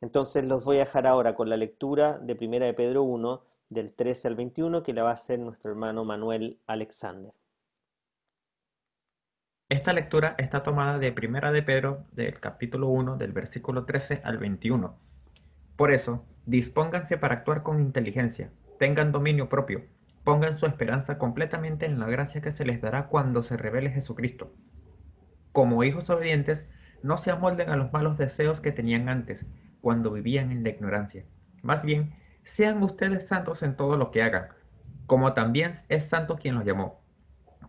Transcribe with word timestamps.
Entonces 0.00 0.44
los 0.44 0.64
voy 0.64 0.76
a 0.76 0.80
dejar 0.80 1.06
ahora 1.06 1.34
con 1.34 1.48
la 1.48 1.56
lectura 1.56 2.18
de 2.18 2.34
Primera 2.34 2.66
de 2.66 2.74
Pedro 2.74 3.02
1, 3.02 3.42
del 3.70 3.94
13 3.94 4.28
al 4.28 4.34
21, 4.34 4.82
que 4.82 4.92
la 4.92 5.02
va 5.04 5.10
a 5.10 5.14
hacer 5.14 5.38
nuestro 5.38 5.70
hermano 5.70 6.04
Manuel 6.04 6.58
Alexander. 6.66 7.32
Esta 9.68 9.94
lectura 9.94 10.34
está 10.36 10.62
tomada 10.62 10.98
de 10.98 11.12
Primera 11.12 11.50
de 11.50 11.62
Pedro, 11.62 12.04
del 12.12 12.40
capítulo 12.40 12.88
1, 12.88 13.16
del 13.16 13.32
versículo 13.32 13.86
13 13.86 14.20
al 14.22 14.36
21. 14.36 14.98
Por 15.76 15.92
eso, 15.92 16.26
dispónganse 16.44 17.16
para 17.16 17.36
actuar 17.36 17.62
con 17.62 17.80
inteligencia, 17.80 18.50
tengan 18.78 19.12
dominio 19.12 19.48
propio, 19.48 19.84
pongan 20.24 20.58
su 20.58 20.66
esperanza 20.66 21.16
completamente 21.16 21.86
en 21.86 21.98
la 21.98 22.06
gracia 22.06 22.42
que 22.42 22.52
se 22.52 22.66
les 22.66 22.82
dará 22.82 23.08
cuando 23.08 23.42
se 23.42 23.56
revele 23.56 23.90
Jesucristo. 23.90 24.52
Como 25.52 25.84
hijos 25.84 26.08
obedientes, 26.10 26.66
no 27.02 27.18
se 27.18 27.30
amolden 27.30 27.70
a 27.70 27.76
los 27.76 27.92
malos 27.92 28.16
deseos 28.16 28.60
que 28.60 28.72
tenían 28.72 29.08
antes, 29.08 29.44
cuando 29.80 30.12
vivían 30.12 30.50
en 30.50 30.62
la 30.62 30.70
ignorancia. 30.70 31.24
Más 31.62 31.82
bien, 31.82 32.14
sean 32.44 32.82
ustedes 32.82 33.26
santos 33.26 33.62
en 33.62 33.76
todo 33.76 33.96
lo 33.96 34.10
que 34.10 34.22
hagan, 34.22 34.48
como 35.06 35.34
también 35.34 35.80
es 35.88 36.04
santo 36.04 36.36
quien 36.36 36.54
los 36.54 36.64
llamó. 36.64 37.00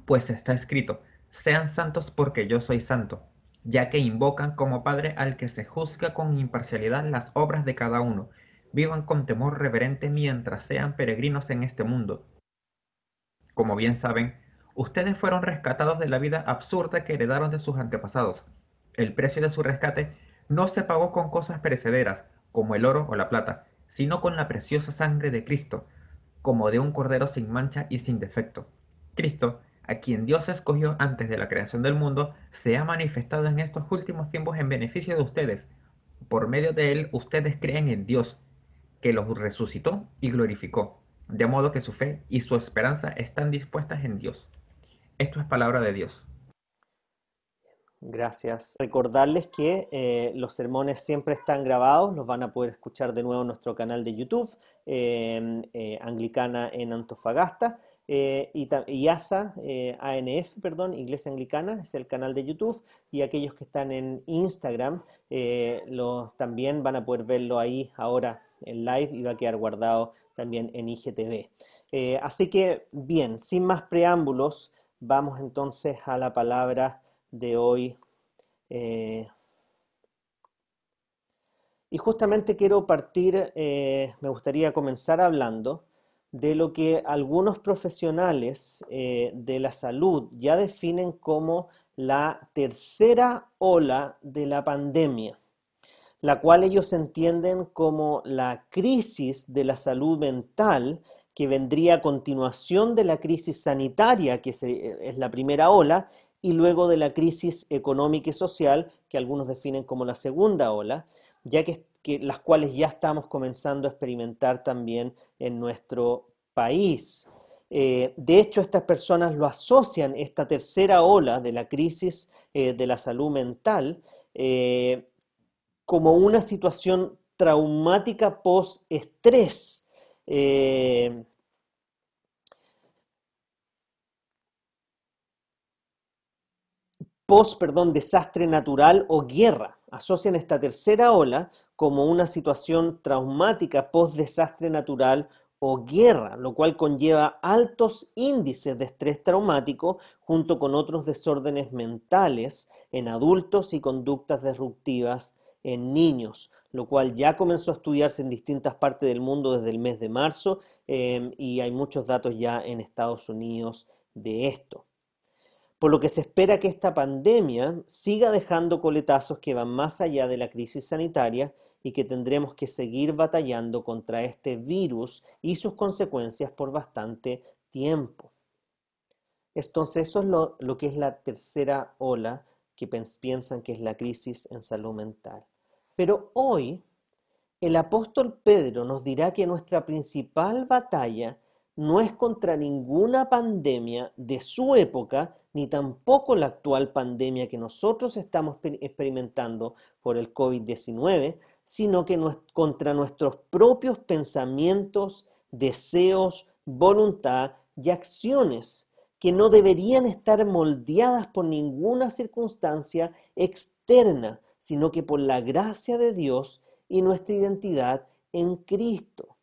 Pues 0.05 0.29
está 0.29 0.53
escrito, 0.53 1.01
sean 1.31 1.69
santos 1.69 2.11
porque 2.11 2.47
yo 2.47 2.61
soy 2.61 2.79
santo, 2.79 3.23
ya 3.63 3.89
que 3.89 3.97
invocan 3.97 4.55
como 4.55 4.83
Padre 4.83 5.13
al 5.17 5.35
que 5.35 5.49
se 5.49 5.65
juzga 5.65 6.13
con 6.13 6.37
imparcialidad 6.37 7.05
las 7.05 7.31
obras 7.33 7.65
de 7.65 7.75
cada 7.75 8.01
uno. 8.01 8.29
Vivan 8.71 9.03
con 9.03 9.25
temor 9.25 9.59
reverente 9.59 10.09
mientras 10.09 10.63
sean 10.63 10.95
peregrinos 10.95 11.49
en 11.49 11.63
este 11.63 11.83
mundo. 11.83 12.25
Como 13.53 13.75
bien 13.75 13.97
saben, 13.97 14.35
ustedes 14.75 15.17
fueron 15.17 15.41
rescatados 15.41 15.99
de 15.99 16.07
la 16.07 16.19
vida 16.19 16.43
absurda 16.45 17.03
que 17.05 17.13
heredaron 17.13 17.51
de 17.51 17.59
sus 17.59 17.77
antepasados. 17.77 18.43
El 18.95 19.13
precio 19.13 19.41
de 19.41 19.49
su 19.49 19.63
rescate 19.63 20.13
no 20.49 20.67
se 20.67 20.83
pagó 20.83 21.11
con 21.11 21.29
cosas 21.29 21.59
perecederas, 21.59 22.19
como 22.51 22.75
el 22.75 22.85
oro 22.85 23.05
o 23.09 23.15
la 23.15 23.29
plata, 23.29 23.65
sino 23.87 24.21
con 24.21 24.35
la 24.35 24.47
preciosa 24.47 24.91
sangre 24.91 25.31
de 25.31 25.43
Cristo, 25.43 25.87
como 26.41 26.71
de 26.71 26.79
un 26.79 26.91
cordero 26.91 27.27
sin 27.27 27.51
mancha 27.51 27.87
y 27.89 27.99
sin 27.99 28.19
defecto. 28.19 28.67
Cristo 29.15 29.59
a 29.85 29.95
quien 29.95 30.25
Dios 30.25 30.47
escogió 30.47 30.95
antes 30.99 31.29
de 31.29 31.37
la 31.37 31.49
creación 31.49 31.81
del 31.81 31.93
mundo, 31.93 32.33
se 32.51 32.77
ha 32.77 32.85
manifestado 32.85 33.45
en 33.47 33.59
estos 33.59 33.83
últimos 33.91 34.29
tiempos 34.29 34.57
en 34.57 34.69
beneficio 34.69 35.15
de 35.15 35.21
ustedes. 35.21 35.65
Por 36.29 36.47
medio 36.47 36.71
de 36.71 36.91
él 36.91 37.09
ustedes 37.11 37.57
creen 37.59 37.89
en 37.89 38.05
Dios, 38.05 38.37
que 39.01 39.11
los 39.11 39.27
resucitó 39.37 40.07
y 40.21 40.31
glorificó, 40.31 41.01
de 41.27 41.47
modo 41.47 41.71
que 41.73 41.81
su 41.81 41.91
fe 41.91 42.21
y 42.29 42.41
su 42.41 42.55
esperanza 42.55 43.09
están 43.09 43.51
dispuestas 43.51 44.05
en 44.05 44.19
Dios. 44.19 44.47
Esto 45.23 45.39
es 45.39 45.45
palabra 45.45 45.79
de 45.79 45.93
Dios. 45.93 46.21
Gracias. 48.01 48.75
Recordarles 48.77 49.47
que 49.47 49.87
eh, 49.93 50.33
los 50.35 50.53
sermones 50.53 50.99
siempre 50.99 51.33
están 51.33 51.63
grabados, 51.63 52.13
los 52.13 52.25
van 52.25 52.43
a 52.43 52.51
poder 52.51 52.71
escuchar 52.71 53.13
de 53.13 53.23
nuevo 53.23 53.39
en 53.43 53.47
nuestro 53.47 53.73
canal 53.73 54.03
de 54.03 54.15
YouTube, 54.15 54.53
eh, 54.85 55.61
eh, 55.71 55.97
Anglicana 56.01 56.69
en 56.73 56.91
Antofagasta. 56.91 57.79
Eh, 58.05 58.51
y, 58.53 58.67
y, 58.87 59.07
ASA, 59.07 59.53
ANF, 60.01 60.55
perdón, 60.61 60.93
Iglesia 60.93 61.31
Anglicana, 61.31 61.79
es 61.81 61.95
el 61.95 62.05
canal 62.05 62.33
de 62.33 62.43
YouTube, 62.43 62.83
y 63.09 63.21
aquellos 63.21 63.53
que 63.53 63.63
están 63.63 63.93
en 63.93 64.23
Instagram 64.25 65.03
eh, 65.29 65.83
también 66.35 66.83
van 66.83 66.97
a 66.97 67.05
poder 67.05 67.23
verlo 67.23 67.59
ahí 67.59 67.89
ahora 67.95 68.41
en 68.59 68.83
live 68.83 69.09
y 69.13 69.23
va 69.23 69.31
a 69.31 69.37
quedar 69.37 69.55
guardado 69.55 70.11
también 70.35 70.69
en 70.73 70.89
IGTV. 70.89 71.47
así 72.21 72.49
que, 72.49 72.87
bien, 72.91 73.39
sin 73.39 73.63
más 73.63 73.83
preámbulos, 73.83 74.73
vamos 75.05 75.39
entonces 75.39 75.97
a 76.05 76.17
la 76.17 76.33
palabra 76.33 77.01
de 77.31 77.57
hoy. 77.57 77.97
y 81.89 81.97
justamente 81.97 82.55
quiero 82.55 82.87
partir, 82.87 83.53
me 83.55 84.29
gustaría 84.29 84.73
comenzar 84.73 85.21
hablando 85.21 85.83
de 86.33 86.55
lo 86.55 86.73
que 86.73 87.03
algunos 87.05 87.59
profesionales 87.59 88.83
eh, 88.89 89.31
de 89.35 89.59
la 89.59 89.71
salud 89.71 90.29
ya 90.39 90.57
definen 90.57 91.11
como 91.11 91.67
la 91.95 92.49
tercera 92.53 93.51
ola 93.59 94.17
de 94.23 94.47
la 94.47 94.63
pandemia, 94.63 95.39
la 96.21 96.41
cual 96.41 96.63
ellos 96.63 96.91
entienden 96.91 97.65
como 97.65 98.23
la 98.25 98.65
crisis 98.71 99.53
de 99.53 99.63
la 99.63 99.75
salud 99.75 100.17
mental 100.17 101.01
que 101.33 101.47
vendría 101.47 101.95
a 101.95 102.01
continuación 102.01 102.95
de 102.95 103.03
la 103.03 103.19
crisis 103.19 103.61
sanitaria, 103.61 104.41
que 104.41 104.51
es 104.51 105.17
la 105.17 105.31
primera 105.31 105.69
ola, 105.69 106.09
y 106.41 106.53
luego 106.53 106.87
de 106.87 106.97
la 106.97 107.13
crisis 107.13 107.65
económica 107.69 108.29
y 108.29 108.33
social, 108.33 108.91
que 109.09 109.17
algunos 109.17 109.47
definen 109.47 109.83
como 109.83 110.05
la 110.05 110.15
segunda 110.15 110.71
ola, 110.71 111.05
ya 111.43 111.63
que 111.63 111.85
las 112.19 112.39
cuales 112.39 112.75
ya 112.75 112.87
estamos 112.87 113.27
comenzando 113.27 113.87
a 113.87 113.91
experimentar 113.91 114.63
también 114.63 115.13
en 115.39 115.59
nuestro 115.59 116.27
país. 116.53 117.25
Eh, 117.75 118.13
de 118.17 118.39
hecho, 118.39 118.61
estas 118.61 118.83
personas 118.83 119.33
lo 119.33 119.45
asocian, 119.45 120.13
esta 120.15 120.47
tercera 120.47 121.01
ola 121.01 121.39
de 121.39 121.51
la 121.51 121.67
crisis 121.67 122.31
eh, 122.53 122.73
de 122.73 122.85
la 122.85 122.97
salud 122.97 123.31
mental, 123.31 124.01
eh, 124.33 125.09
como 125.85 126.13
una 126.13 126.39
situación 126.39 127.17
traumática 127.35 128.43
post-estrés. 128.43 129.82
Post, 137.25 137.59
perdón, 137.59 137.93
desastre 137.93 138.47
natural 138.47 139.05
o 139.09 139.25
guerra. 139.25 139.79
Asocian 139.91 140.35
esta 140.35 140.59
tercera 140.59 141.11
ola 141.11 141.49
como 141.75 142.05
una 142.05 142.27
situación 142.27 143.01
traumática 143.01 143.91
post 143.91 144.15
desastre 144.15 144.69
natural 144.69 145.29
o 145.59 145.85
guerra, 145.85 146.35
lo 146.35 146.53
cual 146.53 146.75
conlleva 146.75 147.39
altos 147.41 148.11
índices 148.15 148.77
de 148.77 148.85
estrés 148.85 149.23
traumático 149.23 149.97
junto 150.19 150.59
con 150.59 150.75
otros 150.75 151.05
desórdenes 151.05 151.71
mentales 151.71 152.69
en 152.91 153.07
adultos 153.07 153.73
y 153.73 153.79
conductas 153.79 154.43
disruptivas 154.43 155.35
en 155.63 155.93
niños, 155.93 156.51
lo 156.71 156.87
cual 156.87 157.15
ya 157.15 157.37
comenzó 157.37 157.71
a 157.71 157.75
estudiarse 157.75 158.21
en 158.21 158.29
distintas 158.29 158.75
partes 158.75 159.07
del 159.07 159.21
mundo 159.21 159.57
desde 159.57 159.69
el 159.69 159.79
mes 159.79 159.99
de 159.99 160.09
marzo 160.09 160.59
em, 160.87 161.31
y 161.37 161.59
hay 161.61 161.71
muchos 161.71 162.07
datos 162.07 162.37
ya 162.37 162.61
en 162.63 162.81
Estados 162.81 163.29
Unidos 163.29 163.87
de 164.13 164.47
esto 164.47 164.85
por 165.83 165.91
lo 165.91 165.99
que 165.99 166.07
se 166.07 166.21
espera 166.21 166.61
que 166.61 166.69
esta 166.69 166.93
pandemia 166.93 167.83
siga 167.87 168.31
dejando 168.31 168.79
coletazos 168.79 169.39
que 169.39 169.53
van 169.53 169.67
más 169.67 169.99
allá 169.99 170.29
de 170.29 170.37
la 170.37 170.49
crisis 170.49 170.87
sanitaria 170.87 171.53
y 171.83 171.91
que 171.91 172.05
tendremos 172.05 172.53
que 172.53 172.67
seguir 172.67 173.11
batallando 173.11 173.83
contra 173.83 174.23
este 174.23 174.55
virus 174.55 175.25
y 175.41 175.57
sus 175.57 175.73
consecuencias 175.73 176.51
por 176.51 176.71
bastante 176.71 177.43
tiempo. 177.69 178.31
Entonces 179.53 180.07
eso 180.07 180.21
es 180.21 180.25
lo, 180.25 180.55
lo 180.59 180.77
que 180.77 180.87
es 180.87 180.95
la 180.95 181.17
tercera 181.17 181.95
ola 181.97 182.45
que 182.77 182.87
piensan 182.87 183.61
que 183.61 183.73
es 183.73 183.81
la 183.81 183.97
crisis 183.97 184.47
en 184.51 184.61
salud 184.61 184.93
mental. 184.93 185.45
Pero 185.95 186.31
hoy 186.33 186.83
el 187.61 187.75
apóstol 187.75 188.39
Pedro 188.43 188.83
nos 188.83 189.03
dirá 189.03 189.31
que 189.31 189.47
nuestra 189.47 189.85
principal 189.85 190.65
batalla 190.65 191.37
no 191.75 192.01
es 192.01 192.11
contra 192.11 192.57
ninguna 192.57 193.29
pandemia 193.29 194.11
de 194.15 194.41
su 194.41 194.75
época, 194.75 195.35
ni 195.53 195.67
tampoco 195.67 196.35
la 196.35 196.47
actual 196.47 196.91
pandemia 196.91 197.47
que 197.47 197.57
nosotros 197.57 198.17
estamos 198.17 198.57
experimentando 198.63 199.75
por 200.01 200.17
el 200.17 200.33
COVID-19, 200.33 201.37
sino 201.63 202.05
que 202.05 202.19
contra 202.53 202.93
nuestros 202.93 203.37
propios 203.49 203.99
pensamientos, 203.99 205.25
deseos, 205.51 206.47
voluntad 206.65 207.53
y 207.75 207.89
acciones 207.89 208.89
que 209.19 209.31
no 209.31 209.49
deberían 209.49 210.05
estar 210.05 210.45
moldeadas 210.45 211.27
por 211.27 211.45
ninguna 211.45 212.09
circunstancia 212.09 213.13
externa, 213.35 214.41
sino 214.63 214.91
que 214.91 215.03
por 215.03 215.19
la 215.19 215.41
gracia 215.41 215.97
de 215.97 216.13
Dios 216.13 216.61
y 216.87 217.01
nuestra 217.01 217.35
identidad 217.35 218.07
en 218.31 218.55
Cristo 218.55 219.33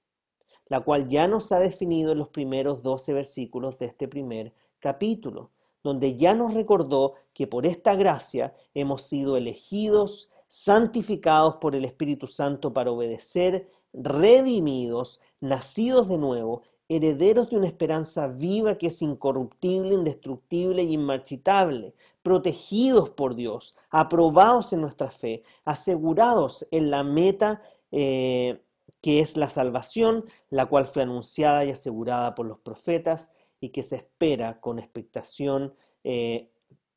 la 0.70 0.81
cual 0.81 1.08
ya 1.08 1.28
nos 1.28 1.52
ha 1.52 1.58
definido 1.58 2.12
en 2.12 2.19
los 2.19 2.28
primeros 2.28 2.82
12 2.82 3.12
versículos 3.12 3.78
de 3.78 3.87
este 3.87 4.06
primer 4.06 4.55
capítulo, 4.78 5.50
donde 5.82 6.17
ya 6.17 6.32
nos 6.32 6.55
recordó 6.55 7.14
que 7.34 7.49
por 7.49 7.67
esta 7.67 7.96
gracia 7.96 8.55
hemos 8.72 9.02
sido 9.02 9.37
elegidos, 9.37 10.31
santificados 10.46 11.56
por 11.56 11.75
el 11.75 11.84
Espíritu 11.84 12.28
Santo 12.28 12.73
para 12.73 12.93
obedecer, 12.93 13.69
redimidos, 13.93 15.20
nacidos 15.40 16.08
de 16.08 16.19
nuevo, 16.19 16.62
herederos 16.88 17.50
de 17.50 17.56
una 17.56 17.66
esperanza 17.66 18.28
viva 18.28 18.78
que 18.78 18.88
es 18.88 19.02
incorruptible, 19.02 19.94
indestructible 19.94 20.84
y 20.84 20.93
inmarchitable, 20.93 21.94
protegidos 22.22 23.11
por 23.11 23.34
Dios, 23.34 23.76
aprobados 23.90 24.72
en 24.72 24.81
nuestra 24.81 25.11
fe, 25.11 25.43
asegurados 25.64 26.67
en 26.70 26.90
la 26.90 27.02
meta 27.02 27.62
eh, 27.93 28.62
que 29.00 29.20
es 29.20 29.37
la 29.37 29.49
salvación, 29.49 30.25
la 30.50 30.67
cual 30.67 30.87
fue 30.87 31.02
anunciada 31.02 31.64
y 31.64 31.70
asegurada 31.70 32.34
por 32.34 32.46
los 32.46 32.58
profetas 32.58 33.32
y 33.61 33.70
que 33.70 33.82
se 33.82 33.96
espera 33.96 34.61
con 34.61 34.78
expectación 34.78 35.75
eh, 36.05 36.50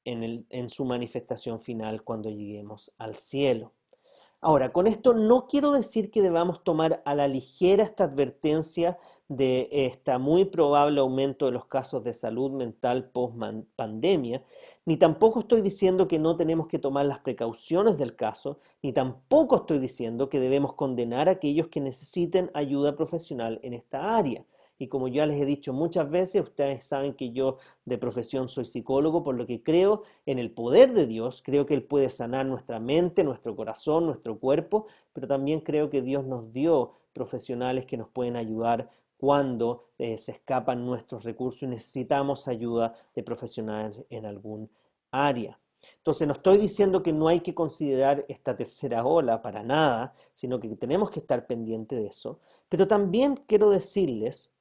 en, 0.05 0.45
en 0.49 0.69
su 0.69 0.85
manifestación 0.85 1.61
final 1.61 2.03
cuando 2.03 2.29
lleguemos 2.29 2.93
al 2.97 3.15
cielo. 3.15 3.73
Ahora, 4.41 4.73
con 4.73 4.87
esto 4.87 5.13
no 5.13 5.47
quiero 5.47 5.71
decir 5.71 6.11
que 6.11 6.21
debamos 6.21 6.65
tomar 6.65 7.01
a 7.05 7.15
la 7.15 7.29
ligera 7.29 7.83
esta 7.83 8.03
advertencia 8.03 8.97
de 9.27 9.69
este 9.71 10.17
muy 10.17 10.45
probable 10.45 10.99
aumento 10.99 11.45
de 11.45 11.53
los 11.53 11.65
casos 11.65 12.03
de 12.03 12.13
salud 12.13 12.51
mental 12.51 13.09
post 13.09 13.35
pandemia, 13.75 14.43
ni 14.85 14.97
tampoco 14.97 15.41
estoy 15.41 15.61
diciendo 15.61 16.07
que 16.07 16.19
no 16.19 16.35
tenemos 16.35 16.67
que 16.67 16.79
tomar 16.79 17.05
las 17.05 17.19
precauciones 17.19 17.97
del 17.97 18.15
caso, 18.15 18.59
ni 18.81 18.91
tampoco 18.93 19.57
estoy 19.57 19.79
diciendo 19.79 20.29
que 20.29 20.39
debemos 20.39 20.73
condenar 20.73 21.29
a 21.29 21.33
aquellos 21.33 21.67
que 21.67 21.79
necesiten 21.81 22.51
ayuda 22.53 22.95
profesional 22.95 23.59
en 23.63 23.73
esta 23.73 24.17
área. 24.17 24.45
Y 24.79 24.87
como 24.87 25.07
ya 25.07 25.25
les 25.25 25.39
he 25.39 25.45
dicho 25.45 25.71
muchas 25.71 26.09
veces, 26.09 26.43
ustedes 26.43 26.83
saben 26.85 27.13
que 27.13 27.31
yo 27.31 27.57
de 27.85 27.97
profesión 27.97 28.49
soy 28.49 28.65
psicólogo, 28.65 29.23
por 29.23 29.35
lo 29.35 29.45
que 29.45 29.63
creo 29.63 30.01
en 30.25 30.39
el 30.39 30.51
poder 30.51 30.93
de 30.93 31.07
Dios, 31.07 31.41
creo 31.41 31.65
que 31.65 31.73
Él 31.73 31.83
puede 31.83 32.09
sanar 32.09 32.45
nuestra 32.45 32.79
mente, 32.79 33.23
nuestro 33.23 33.55
corazón, 33.55 34.05
nuestro 34.05 34.39
cuerpo, 34.39 34.87
pero 35.13 35.27
también 35.27 35.61
creo 35.61 35.89
que 35.89 36.01
Dios 36.01 36.25
nos 36.25 36.51
dio 36.51 36.93
profesionales 37.13 37.85
que 37.85 37.95
nos 37.95 38.09
pueden 38.09 38.35
ayudar 38.35 38.89
cuando 39.23 39.85
eh, 39.97 40.17
se 40.17 40.33
escapan 40.33 40.85
nuestros 40.85 41.23
recursos 41.23 41.63
y 41.63 41.67
necesitamos 41.67 42.49
ayuda 42.49 42.93
de 43.15 43.23
profesionales 43.23 44.03
en 44.09 44.25
algún 44.25 44.69
área. 45.11 45.57
Entonces, 45.99 46.27
no 46.27 46.33
estoy 46.33 46.57
diciendo 46.57 47.01
que 47.01 47.13
no 47.13 47.29
hay 47.29 47.39
que 47.39 47.55
considerar 47.55 48.25
esta 48.27 48.53
tercera 48.57 49.05
ola 49.05 49.41
para 49.41 49.63
nada, 49.63 50.13
sino 50.33 50.59
que 50.59 50.67
tenemos 50.75 51.09
que 51.09 51.21
estar 51.21 51.47
pendientes 51.47 51.97
de 51.99 52.07
eso. 52.07 52.41
Pero 52.67 52.85
también 52.85 53.37
quiero 53.47 53.69
decirles 53.69 54.53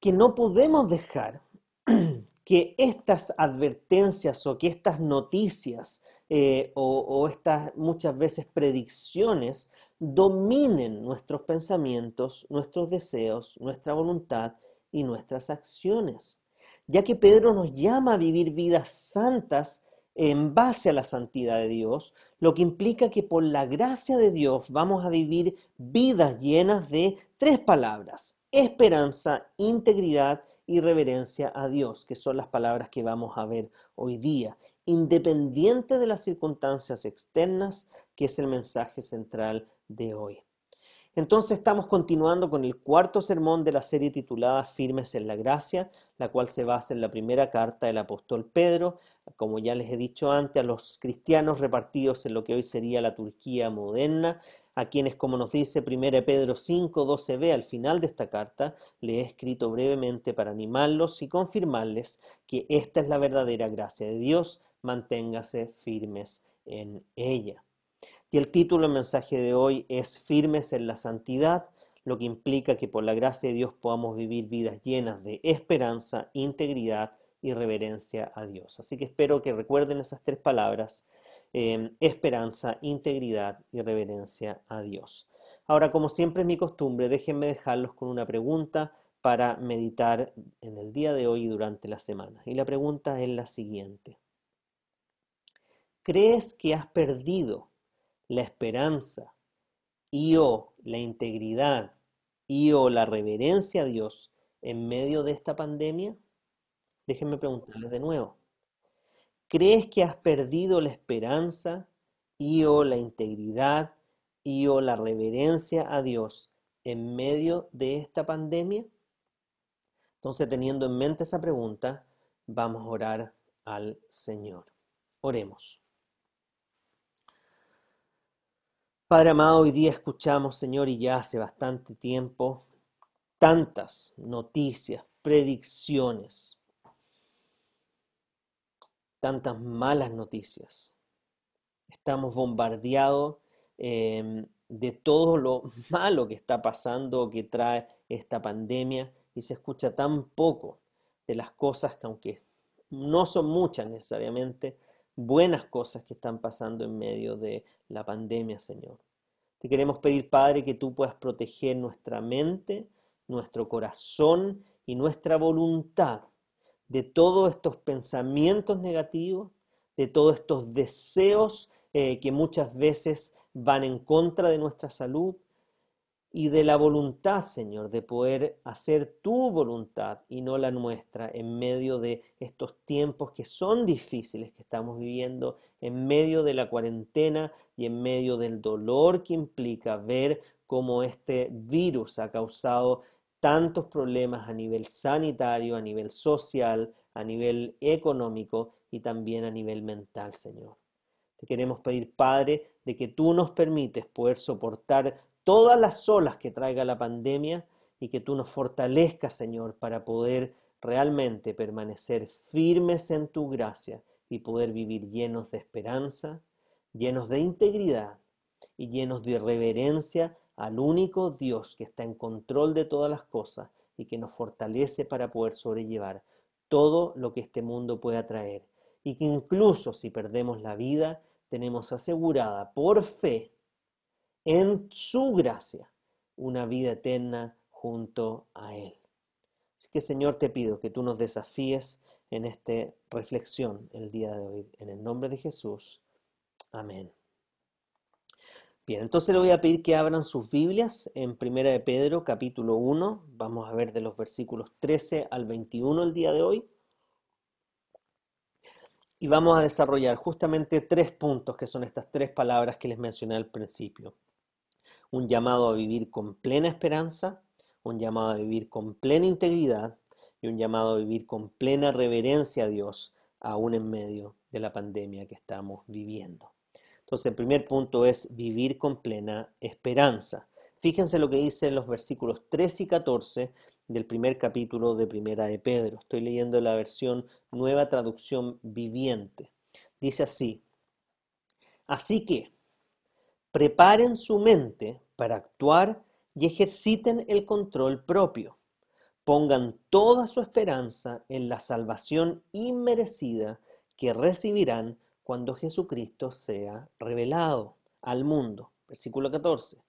que 0.00 0.10
no 0.10 0.34
podemos 0.34 0.90
dejar 0.90 1.40
que 2.44 2.74
estas 2.78 3.32
advertencias 3.38 4.44
o 4.48 4.58
que 4.58 4.66
estas 4.66 4.98
noticias 4.98 6.02
eh, 6.30 6.72
o, 6.74 7.28
estas 7.28 7.76
muchas 7.76 8.16
veces 8.16 8.46
predicciones 8.46 9.70
dominen 9.98 11.02
nuestros 11.02 11.42
pensamientos, 11.42 12.46
nuestros 12.50 12.90
deseos, 12.90 13.58
nuestra 13.60 13.94
voluntad 13.94 14.54
y 14.90 15.04
nuestras 15.04 15.50
acciones. 15.50 16.38
Ya 16.86 17.02
que 17.02 17.16
Pedro 17.16 17.54
nos 17.54 17.72
llama 17.74 18.14
a 18.14 18.18
vivir 18.18 18.52
vidas 18.52 18.88
santas 18.88 19.82
en 20.14 20.54
base 20.54 20.90
a 20.90 20.92
la 20.92 21.04
santidad 21.04 21.58
de 21.58 21.68
Dios, 21.68 22.14
lo 22.38 22.54
que 22.54 22.62
implica 22.62 23.10
que 23.10 23.22
por 23.22 23.42
la 23.42 23.66
gracia 23.66 24.16
de 24.16 24.30
Dios 24.30 24.70
vamos 24.70 25.04
a 25.04 25.08
vivir 25.08 25.56
vidas 25.76 26.38
llenas 26.40 26.88
de 26.90 27.16
tres 27.38 27.58
palabras, 27.58 28.40
esperanza, 28.52 29.48
integridad 29.56 30.44
y 30.66 30.80
reverencia 30.80 31.52
a 31.54 31.68
Dios, 31.68 32.04
que 32.04 32.14
son 32.14 32.36
las 32.36 32.46
palabras 32.48 32.88
que 32.90 33.02
vamos 33.02 33.36
a 33.36 33.44
ver 33.44 33.70
hoy 33.96 34.16
día, 34.16 34.56
independiente 34.86 35.98
de 35.98 36.06
las 36.06 36.22
circunstancias 36.22 37.04
externas, 37.04 37.88
que 38.14 38.26
es 38.26 38.38
el 38.38 38.46
mensaje 38.46 39.02
central 39.02 39.68
de 39.88 40.14
hoy. 40.14 40.44
Entonces 41.16 41.58
estamos 41.58 41.86
continuando 41.86 42.50
con 42.50 42.64
el 42.64 42.76
cuarto 42.76 43.22
sermón 43.22 43.62
de 43.62 43.70
la 43.70 43.82
serie 43.82 44.10
titulada 44.10 44.64
Firmes 44.64 45.14
en 45.14 45.28
la 45.28 45.36
Gracia, 45.36 45.90
la 46.18 46.30
cual 46.30 46.48
se 46.48 46.64
basa 46.64 46.92
en 46.92 47.00
la 47.00 47.10
primera 47.10 47.50
carta 47.50 47.86
del 47.86 47.98
apóstol 47.98 48.46
Pedro, 48.46 48.98
como 49.36 49.60
ya 49.60 49.76
les 49.76 49.92
he 49.92 49.96
dicho 49.96 50.32
antes, 50.32 50.60
a 50.60 50.66
los 50.66 50.98
cristianos 50.98 51.60
repartidos 51.60 52.26
en 52.26 52.34
lo 52.34 52.42
que 52.42 52.54
hoy 52.54 52.64
sería 52.64 53.00
la 53.00 53.14
Turquía 53.14 53.70
moderna, 53.70 54.40
a 54.74 54.86
quienes, 54.86 55.14
como 55.14 55.36
nos 55.36 55.52
dice 55.52 55.84
1 55.86 56.24
Pedro 56.26 56.56
5, 56.56 57.06
12b 57.06 57.52
al 57.52 57.62
final 57.62 58.00
de 58.00 58.06
esta 58.08 58.28
carta, 58.28 58.74
le 59.00 59.18
he 59.18 59.20
escrito 59.20 59.70
brevemente 59.70 60.34
para 60.34 60.50
animarlos 60.50 61.22
y 61.22 61.28
confirmarles 61.28 62.20
que 62.46 62.66
esta 62.68 63.00
es 63.00 63.08
la 63.08 63.18
verdadera 63.18 63.68
gracia 63.68 64.06
de 64.06 64.18
Dios, 64.18 64.64
manténgase 64.82 65.68
firmes 65.68 66.42
en 66.66 67.04
ella. 67.14 67.63
Y 68.30 68.38
el 68.38 68.48
título 68.48 68.82
del 68.82 68.94
mensaje 68.94 69.38
de 69.38 69.54
hoy 69.54 69.86
es 69.88 70.18
Firmes 70.18 70.72
en 70.72 70.86
la 70.86 70.96
Santidad, 70.96 71.68
lo 72.04 72.18
que 72.18 72.24
implica 72.24 72.76
que 72.76 72.88
por 72.88 73.04
la 73.04 73.14
gracia 73.14 73.48
de 73.48 73.54
Dios 73.54 73.72
podamos 73.72 74.16
vivir 74.16 74.46
vidas 74.46 74.82
llenas 74.82 75.22
de 75.22 75.40
esperanza, 75.42 76.30
integridad 76.32 77.16
y 77.40 77.54
reverencia 77.54 78.32
a 78.34 78.46
Dios. 78.46 78.80
Así 78.80 78.96
que 78.96 79.04
espero 79.04 79.40
que 79.40 79.52
recuerden 79.52 80.00
esas 80.00 80.22
tres 80.22 80.38
palabras 80.38 81.06
Em, 81.56 81.90
esperanza, 82.00 82.78
integridad 82.80 83.60
y 83.70 83.80
reverencia 83.80 84.60
a 84.66 84.82
Dios. 84.82 85.28
Ahora, 85.68 85.92
como 85.92 86.08
siempre 86.08 86.42
es 86.42 86.46
mi 86.48 86.56
costumbre, 86.56 87.08
déjenme 87.08 87.46
dejarlos 87.46 87.94
con 87.94 88.08
una 88.08 88.26
pregunta 88.26 88.92
para 89.20 89.56
meditar 89.58 90.34
en 90.60 90.78
el 90.78 90.92
día 90.92 91.14
de 91.14 91.28
hoy 91.28 91.44
y 91.44 91.46
durante 91.46 91.86
la 91.86 92.00
semana. 92.00 92.42
Y 92.44 92.54
la 92.54 92.64
pregunta 92.64 93.22
es 93.22 93.28
la 93.28 93.46
siguiente. 93.46 94.18
¿Crees 96.02 96.54
que 96.54 96.74
has 96.74 96.88
perdido 96.88 97.70
la 98.28 98.42
esperanza 98.42 99.34
y 100.10 100.36
o 100.36 100.72
la 100.82 100.98
integridad 100.98 101.94
y 102.46 102.72
o 102.72 102.90
la 102.90 103.06
reverencia 103.06 103.82
a 103.82 103.84
Dios 103.84 104.32
en 104.62 104.88
medio 104.88 105.22
de 105.22 105.32
esta 105.32 105.56
pandemia? 105.56 106.16
Déjenme 107.06 107.38
preguntarles 107.38 107.90
de 107.90 108.00
nuevo. 108.00 108.38
¿Crees 109.48 109.88
que 109.88 110.02
has 110.02 110.16
perdido 110.16 110.80
la 110.80 110.90
esperanza 110.90 111.88
y 112.38 112.64
o 112.64 112.82
la 112.82 112.96
integridad 112.96 113.94
y 114.42 114.66
o 114.66 114.80
la 114.80 114.96
reverencia 114.96 115.86
a 115.94 116.02
Dios 116.02 116.52
en 116.82 117.14
medio 117.14 117.68
de 117.72 117.98
esta 117.98 118.26
pandemia? 118.26 118.84
Entonces, 120.16 120.48
teniendo 120.48 120.86
en 120.86 120.96
mente 120.96 121.24
esa 121.24 121.40
pregunta, 121.40 122.06
vamos 122.46 122.82
a 122.82 122.88
orar 122.88 123.34
al 123.64 124.00
Señor. 124.08 124.72
Oremos. 125.20 125.83
Padre 129.06 129.30
amado, 129.30 129.58
hoy 129.58 129.70
día 129.70 129.90
escuchamos, 129.90 130.56
Señor, 130.56 130.88
y 130.88 130.96
ya 130.96 131.18
hace 131.18 131.38
bastante 131.38 131.94
tiempo, 131.94 132.64
tantas 133.38 134.14
noticias, 134.16 135.04
predicciones, 135.20 136.58
tantas 139.20 139.60
malas 139.60 140.10
noticias. 140.10 140.94
Estamos 141.86 142.34
bombardeados 142.34 143.36
em, 143.76 144.46
de 144.70 144.92
todo 144.92 145.36
lo 145.36 145.64
malo 145.90 146.26
que 146.26 146.34
está 146.34 146.62
pasando, 146.62 147.28
que 147.28 147.44
trae 147.44 147.86
esta 148.08 148.40
pandemia, 148.40 149.12
y 149.34 149.42
se 149.42 149.52
escucha 149.52 149.94
tan 149.94 150.30
poco 150.30 150.80
de 151.26 151.34
las 151.34 151.52
cosas 151.52 151.96
que 151.96 152.06
aunque 152.06 152.42
no 152.88 153.26
son 153.26 153.46
muchas 153.46 153.86
necesariamente, 153.86 154.78
buenas 155.14 155.66
cosas 155.66 156.04
que 156.04 156.14
están 156.14 156.38
pasando 156.38 156.86
en 156.86 156.96
medio 156.96 157.36
de 157.36 157.64
la 157.88 158.04
pandemia, 158.04 158.58
Señor. 158.58 158.98
Te 159.58 159.68
queremos 159.68 159.98
pedir, 159.98 160.28
Padre, 160.28 160.64
que 160.64 160.74
tú 160.74 160.94
puedas 160.94 161.14
proteger 161.14 161.76
nuestra 161.76 162.20
mente, 162.20 162.88
nuestro 163.28 163.68
corazón 163.68 164.64
y 164.86 164.94
nuestra 164.94 165.36
voluntad 165.36 166.24
de 166.88 167.02
todos 167.02 167.50
estos 167.50 167.76
pensamientos 167.76 168.80
negativos, 168.80 169.50
de 169.96 170.06
todos 170.06 170.34
estos 170.36 170.74
deseos 170.74 171.70
eh, 171.92 172.20
que 172.20 172.32
muchas 172.32 172.76
veces 172.76 173.36
van 173.52 173.84
en 173.84 173.98
contra 173.98 174.48
de 174.48 174.58
nuestra 174.58 174.90
salud 174.90 175.36
y 176.36 176.48
de 176.48 176.64
la 176.64 176.74
voluntad, 176.74 177.44
Señor, 177.44 177.90
de 177.90 178.02
poder 178.02 178.58
hacer 178.64 179.06
tu 179.22 179.52
voluntad 179.52 180.22
y 180.28 180.40
no 180.40 180.58
la 180.58 180.72
nuestra 180.72 181.30
en 181.32 181.60
medio 181.60 182.00
de 182.00 182.24
estos 182.40 182.74
tiempos 182.84 183.30
que 183.30 183.44
son 183.44 183.86
difíciles 183.86 184.50
que 184.50 184.62
estamos 184.62 184.98
viviendo, 184.98 185.58
en 185.80 186.08
medio 186.08 186.42
de 186.42 186.54
la 186.54 186.68
cuarentena 186.68 187.52
y 187.76 187.86
en 187.86 188.02
medio 188.02 188.36
del 188.36 188.60
dolor 188.60 189.22
que 189.22 189.32
implica 189.32 189.96
ver 189.96 190.40
cómo 190.66 191.04
este 191.04 191.50
virus 191.52 192.18
ha 192.18 192.32
causado 192.32 193.02
tantos 193.38 193.86
problemas 193.86 194.48
a 194.48 194.52
nivel 194.52 194.86
sanitario, 194.86 195.76
a 195.76 195.80
nivel 195.80 196.10
social, 196.10 196.92
a 197.14 197.22
nivel 197.22 197.76
económico 197.80 198.72
y 198.90 198.98
también 198.98 199.44
a 199.44 199.52
nivel 199.52 199.82
mental, 199.82 200.34
Señor. 200.34 200.78
Te 201.36 201.46
queremos 201.46 201.78
pedir, 201.78 202.12
Padre, 202.16 202.72
de 202.84 202.96
que 202.96 203.06
tú 203.06 203.34
nos 203.34 203.52
permites 203.52 204.04
poder 204.06 204.36
soportar 204.36 205.16
todas 205.44 205.78
las 205.78 206.08
olas 206.08 206.36
que 206.36 206.50
traiga 206.50 206.84
la 206.84 206.98
pandemia 206.98 207.66
y 208.00 208.08
que 208.08 208.20
tú 208.20 208.34
nos 208.34 208.48
fortalezcas, 208.48 209.34
Señor, 209.34 209.76
para 209.76 210.04
poder 210.04 210.54
realmente 210.80 211.54
permanecer 211.54 212.26
firmes 212.26 213.10
en 213.10 213.28
tu 213.28 213.48
gracia 213.48 214.02
y 214.28 214.40
poder 214.40 214.72
vivir 214.72 215.08
llenos 215.08 215.50
de 215.50 215.58
esperanza, 215.58 216.42
llenos 216.92 217.28
de 217.28 217.38
integridad 217.38 218.18
y 218.76 218.88
llenos 218.88 219.22
de 219.22 219.38
reverencia 219.38 220.36
al 220.56 220.78
único 220.78 221.30
Dios 221.30 221.76
que 221.76 221.84
está 221.84 222.02
en 222.02 222.14
control 222.14 222.74
de 222.74 222.84
todas 222.84 223.10
las 223.10 223.24
cosas 223.24 223.70
y 223.96 224.06
que 224.06 224.18
nos 224.18 224.32
fortalece 224.32 225.04
para 225.04 225.30
poder 225.30 225.54
sobrellevar 225.54 226.22
todo 226.68 227.12
lo 227.16 227.32
que 227.32 227.40
este 227.40 227.62
mundo 227.62 228.00
pueda 228.00 228.26
traer. 228.26 228.66
Y 229.02 229.16
que 229.16 229.24
incluso 229.24 229.92
si 229.92 230.10
perdemos 230.10 230.62
la 230.62 230.76
vida, 230.76 231.22
tenemos 231.48 231.92
asegurada 231.92 232.72
por 232.72 233.04
fe 233.04 233.53
en 234.44 234.88
su 234.90 235.32
gracia 235.32 235.90
una 236.36 236.66
vida 236.66 236.92
eterna 236.92 237.56
junto 237.70 238.46
a 238.54 238.76
Él. 238.76 238.94
Así 239.78 239.88
que 239.90 240.00
Señor 240.00 240.38
te 240.38 240.50
pido 240.50 240.80
que 240.80 240.90
tú 240.90 241.02
nos 241.02 241.18
desafíes 241.18 242.00
en 242.30 242.44
esta 242.44 242.92
reflexión 243.10 243.88
el 243.92 244.10
día 244.10 244.34
de 244.34 244.46
hoy. 244.46 244.70
En 244.78 244.88
el 244.88 245.02
nombre 245.02 245.28
de 245.28 245.36
Jesús. 245.36 246.02
Amén. 246.72 247.12
Bien, 248.86 249.00
entonces 249.02 249.32
le 249.32 249.38
voy 249.38 249.50
a 249.50 249.60
pedir 249.60 249.82
que 249.82 249.96
abran 249.96 250.22
sus 250.22 250.50
Biblias 250.50 251.10
en 251.14 251.36
Primera 251.36 251.70
de 251.70 251.80
Pedro, 251.80 252.22
capítulo 252.22 252.74
1. 252.74 253.24
Vamos 253.28 253.68
a 253.68 253.72
ver 253.72 253.92
de 253.92 254.02
los 254.02 254.16
versículos 254.16 254.72
13 254.78 255.28
al 255.30 255.46
21 255.46 256.02
el 256.02 256.12
día 256.12 256.32
de 256.32 256.42
hoy. 256.42 256.68
Y 259.18 259.26
vamos 259.26 259.56
a 259.56 259.62
desarrollar 259.62 260.16
justamente 260.16 260.82
tres 260.82 261.12
puntos, 261.12 261.56
que 261.56 261.66
son 261.66 261.82
estas 261.82 262.10
tres 262.10 262.30
palabras 262.30 262.76
que 262.76 262.88
les 262.88 262.98
mencioné 262.98 263.36
al 263.36 263.46
principio. 263.46 264.14
Un 265.14 265.28
llamado 265.28 265.68
a 265.68 265.74
vivir 265.74 266.10
con 266.10 266.34
plena 266.34 266.66
esperanza, 266.66 267.40
un 267.84 268.00
llamado 268.00 268.30
a 268.30 268.36
vivir 268.36 268.68
con 268.68 268.94
plena 268.94 269.26
integridad 269.26 269.96
y 270.42 270.48
un 270.48 270.58
llamado 270.58 270.96
a 270.96 270.98
vivir 270.98 271.24
con 271.24 271.50
plena 271.50 271.92
reverencia 271.92 272.64
a 272.64 272.66
Dios, 272.68 273.14
aún 273.38 273.74
en 273.74 273.88
medio 273.88 274.34
de 274.50 274.58
la 274.58 274.72
pandemia 274.72 275.28
que 275.28 275.36
estamos 275.36 275.84
viviendo. 275.86 276.50
Entonces, 276.98 277.26
el 277.26 277.36
primer 277.36 277.64
punto 277.64 278.06
es 278.06 278.34
vivir 278.34 278.76
con 278.76 279.02
plena 279.02 279.54
esperanza. 279.60 280.48
Fíjense 280.78 281.20
lo 281.20 281.30
que 281.30 281.36
dice 281.36 281.68
en 281.68 281.76
los 281.76 281.86
versículos 281.86 282.42
13 282.48 282.82
y 282.82 282.86
14 282.88 283.52
del 283.86 284.06
primer 284.06 284.36
capítulo 284.36 284.96
de 284.96 285.06
Primera 285.06 285.46
de 285.46 285.60
Pedro. 285.60 286.00
Estoy 286.00 286.22
leyendo 286.22 286.60
la 286.60 286.74
versión 286.74 287.24
Nueva 287.52 287.88
Traducción 287.88 288.58
Viviente. 288.62 289.52
Dice 290.00 290.24
así, 290.24 290.64
así 291.86 292.24
que 292.24 292.52
preparen 293.52 294.16
su 294.16 294.40
mente 294.40 295.03
para 295.16 295.36
actuar 295.36 296.02
y 296.34 296.46
ejerciten 296.46 297.24
el 297.28 297.46
control 297.46 298.04
propio. 298.04 298.58
Pongan 299.24 299.78
toda 299.88 300.26
su 300.26 300.40
esperanza 300.40 301.24
en 301.28 301.48
la 301.48 301.58
salvación 301.58 302.42
inmerecida 302.52 303.60
que 303.96 304.12
recibirán 304.12 304.98
cuando 305.22 305.54
Jesucristo 305.54 306.30
sea 306.30 306.88
revelado 306.98 307.76
al 308.02 308.24
mundo. 308.24 308.72
Versículo 308.86 309.30
14. 309.30 309.82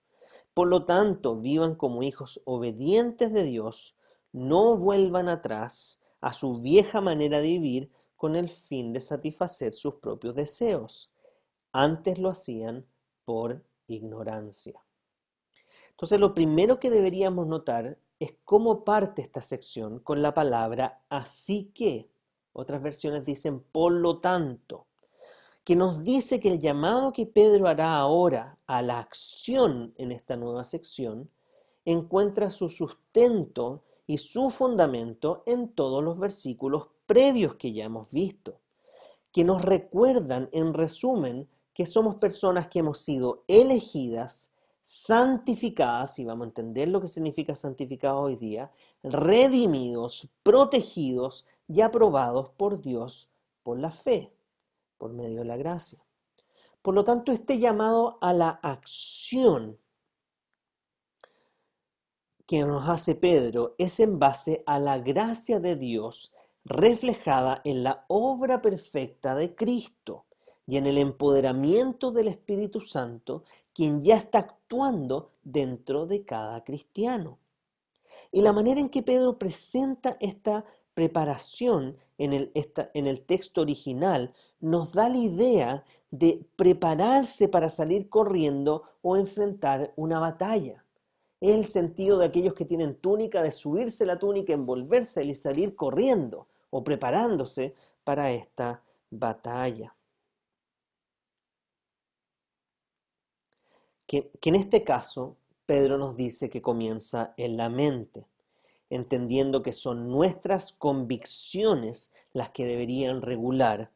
Por 0.54 0.70
lo 0.70 0.86
tanto, 0.86 1.36
vivan 1.36 1.76
como 1.76 2.02
hijos 2.02 2.42
obedientes 2.46 3.34
de 3.34 3.44
Dios, 3.44 3.98
no 4.32 4.78
vuelvan 4.78 5.28
atrás 5.28 6.02
a 6.22 6.32
su 6.32 6.62
vieja 6.62 7.02
manera 7.02 7.42
de 7.42 7.50
vivir 7.50 7.92
con 8.16 8.38
el 8.38 8.48
fin 8.48 8.94
de 8.94 9.02
satisfacer 9.02 9.74
sus 9.74 9.96
propios 9.96 10.34
deseos. 10.34 11.12
Antes 11.74 12.20
lo 12.20 12.30
hacían 12.30 12.86
por 13.26 13.66
ignorancia. 13.88 14.85
Entonces, 15.96 16.20
lo 16.20 16.34
primero 16.34 16.80
que 16.80 16.90
deberíamos 16.90 17.48
notar 17.48 17.98
es 18.20 18.36
cómo 18.44 18.84
parte 18.84 19.22
esta 19.22 19.42
sección 19.42 20.00
con 20.00 20.22
la 20.22 20.34
palabra 20.34 21.02
así 21.10 21.72
que. 21.74 22.10
Otras 22.54 22.82
versiones 22.82 23.26
dicen 23.26 23.60
por 23.60 23.92
lo 23.92 24.20
tanto 24.20 24.88
que 25.66 25.76
nos 25.76 26.04
dice 26.04 26.40
que 26.40 26.50
el 26.50 26.60
llamado 26.60 27.12
que 27.12 27.26
Pedro 27.26 27.68
hará 27.68 27.96
ahora 27.96 28.58
a 28.68 28.82
la 28.82 29.00
acción 29.00 29.94
en 29.98 30.12
esta 30.12 30.38
nueva 30.38 30.64
sección 30.64 31.30
encuentra 31.86 32.52
su 32.52 32.70
sustento 32.70 33.84
y 34.08 34.20
su 34.20 34.52
fundamento 34.52 35.44
en 35.46 35.70
todos 35.70 36.04
los 36.04 36.20
versículos 36.20 36.90
previos 37.08 37.56
que 37.56 37.74
ya 37.74 37.86
hemos 37.86 38.12
visto, 38.12 38.60
que 39.32 39.44
nos 39.44 39.64
recuerdan 39.64 40.50
en 40.52 40.74
resumen 40.74 41.50
que 41.74 41.86
somos 41.86 42.16
personas 42.16 42.68
que 42.68 42.80
hemos 42.80 43.00
sido 43.00 43.44
elegidas, 43.48 44.54
santificadas, 44.88 46.20
y 46.20 46.26
vamos 46.26 46.46
a 46.46 46.50
entender 46.50 46.88
lo 46.90 47.02
que 47.02 47.08
significa 47.08 47.56
santificado 47.56 48.20
hoy 48.20 48.36
día, 48.36 48.72
redimidos, 49.02 50.30
protegidos 50.44 51.48
y 51.68 51.82
aprobados 51.82 52.50
por 52.52 52.80
Dios 52.82 53.32
por 53.64 53.80
la 53.80 53.90
fe 53.90 54.32
por 55.00 55.12
medio 55.12 55.40
de 55.40 55.46
la 55.46 55.58
gracia. 55.58 56.06
Por 56.84 56.94
lo 56.94 57.04
tanto, 57.04 57.32
este 57.32 57.58
llamado 57.58 58.20
a 58.22 58.32
la 58.32 58.50
acción 58.62 59.80
que 62.46 62.60
nos 62.60 62.88
hace 62.88 63.16
Pedro 63.16 63.74
es 63.80 64.00
en 64.00 64.20
base 64.20 64.62
a 64.68 64.78
la 64.78 65.00
gracia 65.00 65.60
de 65.60 65.76
Dios 65.76 66.32
reflejada 66.64 67.60
en 67.64 67.84
la 67.84 68.06
obra 68.08 68.62
perfecta 68.62 69.34
de 69.34 69.56
Cristo 69.56 70.28
y 70.68 70.78
en 70.78 70.86
el 70.86 71.00
empoderamiento 71.00 72.12
del 72.12 72.28
Espíritu 72.28 72.82
Santo, 72.82 73.44
quien 73.76 74.02
ya 74.02 74.16
está 74.16 74.40
actuando 74.40 75.34
dentro 75.44 76.08
de 76.08 76.24
cada 76.24 76.64
cristiano. 76.64 77.38
Y 78.32 78.42
la 78.42 78.54
manera 78.54 78.80
en 78.80 78.90
que 78.90 79.04
Pedro 79.04 79.38
presenta 79.38 80.16
esta 80.22 80.64
preparación 80.94 81.98
en 82.18 82.32
el, 82.32 82.52
en 82.94 83.06
el 83.06 83.22
texto 83.22 83.62
original 83.62 84.34
nos 84.62 84.94
da 84.94 85.10
la 85.10 85.18
idea 85.18 85.84
de 86.10 86.48
prepararse 86.56 87.50
para 87.50 87.70
salir 87.70 88.08
corriendo 88.08 88.84
o 89.02 89.18
enfrentar 89.18 89.94
una 89.98 90.20
batalla. 90.20 90.86
Es 91.42 91.54
el 91.54 91.66
sentido 91.66 92.18
de 92.18 92.28
aquellos 92.28 92.54
que 92.54 92.64
tienen 92.64 92.96
túnica, 92.96 93.44
de 93.44 93.52
subirse 93.52 94.06
la 94.06 94.18
túnica, 94.18 94.54
envolverse 94.54 95.24
y 95.26 95.36
salir 95.36 95.76
corriendo 95.76 96.48
o 96.70 96.82
preparándose 96.82 97.76
para 98.06 98.32
esta 98.32 98.82
batalla. 99.10 99.95
Que 104.08 104.32
en 104.42 104.56
este 104.56 104.84
caso 104.84 105.38
Pedro 105.66 105.98
nos 105.98 106.16
dice 106.16 106.50
que 106.50 106.62
comienza 106.62 107.34
en 107.38 107.58
la 107.58 107.70
mente 107.70 108.28
entendiendo 108.90 109.64
que 109.64 109.74
son 109.74 110.08
nuestras 110.10 110.74
convicciones 110.74 112.12
las 112.34 112.50
que 112.52 112.66
deberían 112.66 113.22
regular 113.22 113.92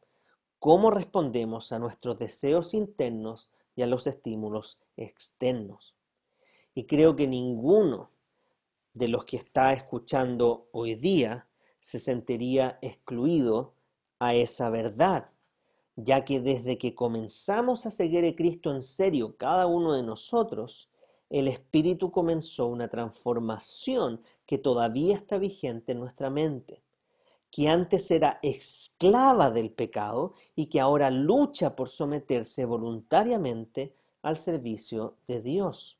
cómo 0.58 0.90
respondemos 0.90 1.72
a 1.72 1.78
nuestros 1.78 2.18
deseos 2.18 2.74
internos 2.74 3.50
y 3.76 3.82
a 3.82 3.86
los 3.86 4.06
estímulos 4.06 4.80
externos. 4.96 5.94
Y 6.74 6.84
creo 6.84 7.16
que 7.16 7.26
ninguno 7.26 8.10
de 8.92 9.08
los 9.08 9.24
que 9.24 9.36
está 9.36 9.72
escuchando 9.72 10.68
hoy 10.72 10.96
día 10.96 11.46
se 11.78 11.98
sentiría 11.98 12.78
excluido 12.82 13.72
a 14.18 14.34
esa 14.34 14.68
verdad, 14.68 15.30
ya 16.02 16.24
que 16.24 16.40
desde 16.40 16.78
que 16.78 16.94
comenzamos 16.94 17.86
a 17.86 17.90
seguir 17.90 18.24
a 18.24 18.34
Cristo 18.34 18.74
en 18.74 18.82
serio, 18.82 19.36
cada 19.36 19.66
uno 19.66 19.92
de 19.94 20.02
nosotros, 20.02 20.90
el 21.28 21.48
Espíritu 21.48 22.10
comenzó 22.10 22.66
una 22.66 22.88
transformación 22.88 24.20
que 24.46 24.58
todavía 24.58 25.16
está 25.16 25.38
vigente 25.38 25.92
en 25.92 26.00
nuestra 26.00 26.28
mente, 26.28 26.82
que 27.50 27.68
antes 27.68 28.10
era 28.10 28.38
esclava 28.42 29.50
del 29.50 29.70
pecado 29.70 30.34
y 30.56 30.66
que 30.66 30.80
ahora 30.80 31.10
lucha 31.10 31.76
por 31.76 31.88
someterse 31.88 32.64
voluntariamente 32.64 33.94
al 34.22 34.36
servicio 34.36 35.16
de 35.26 35.40
Dios. 35.40 35.98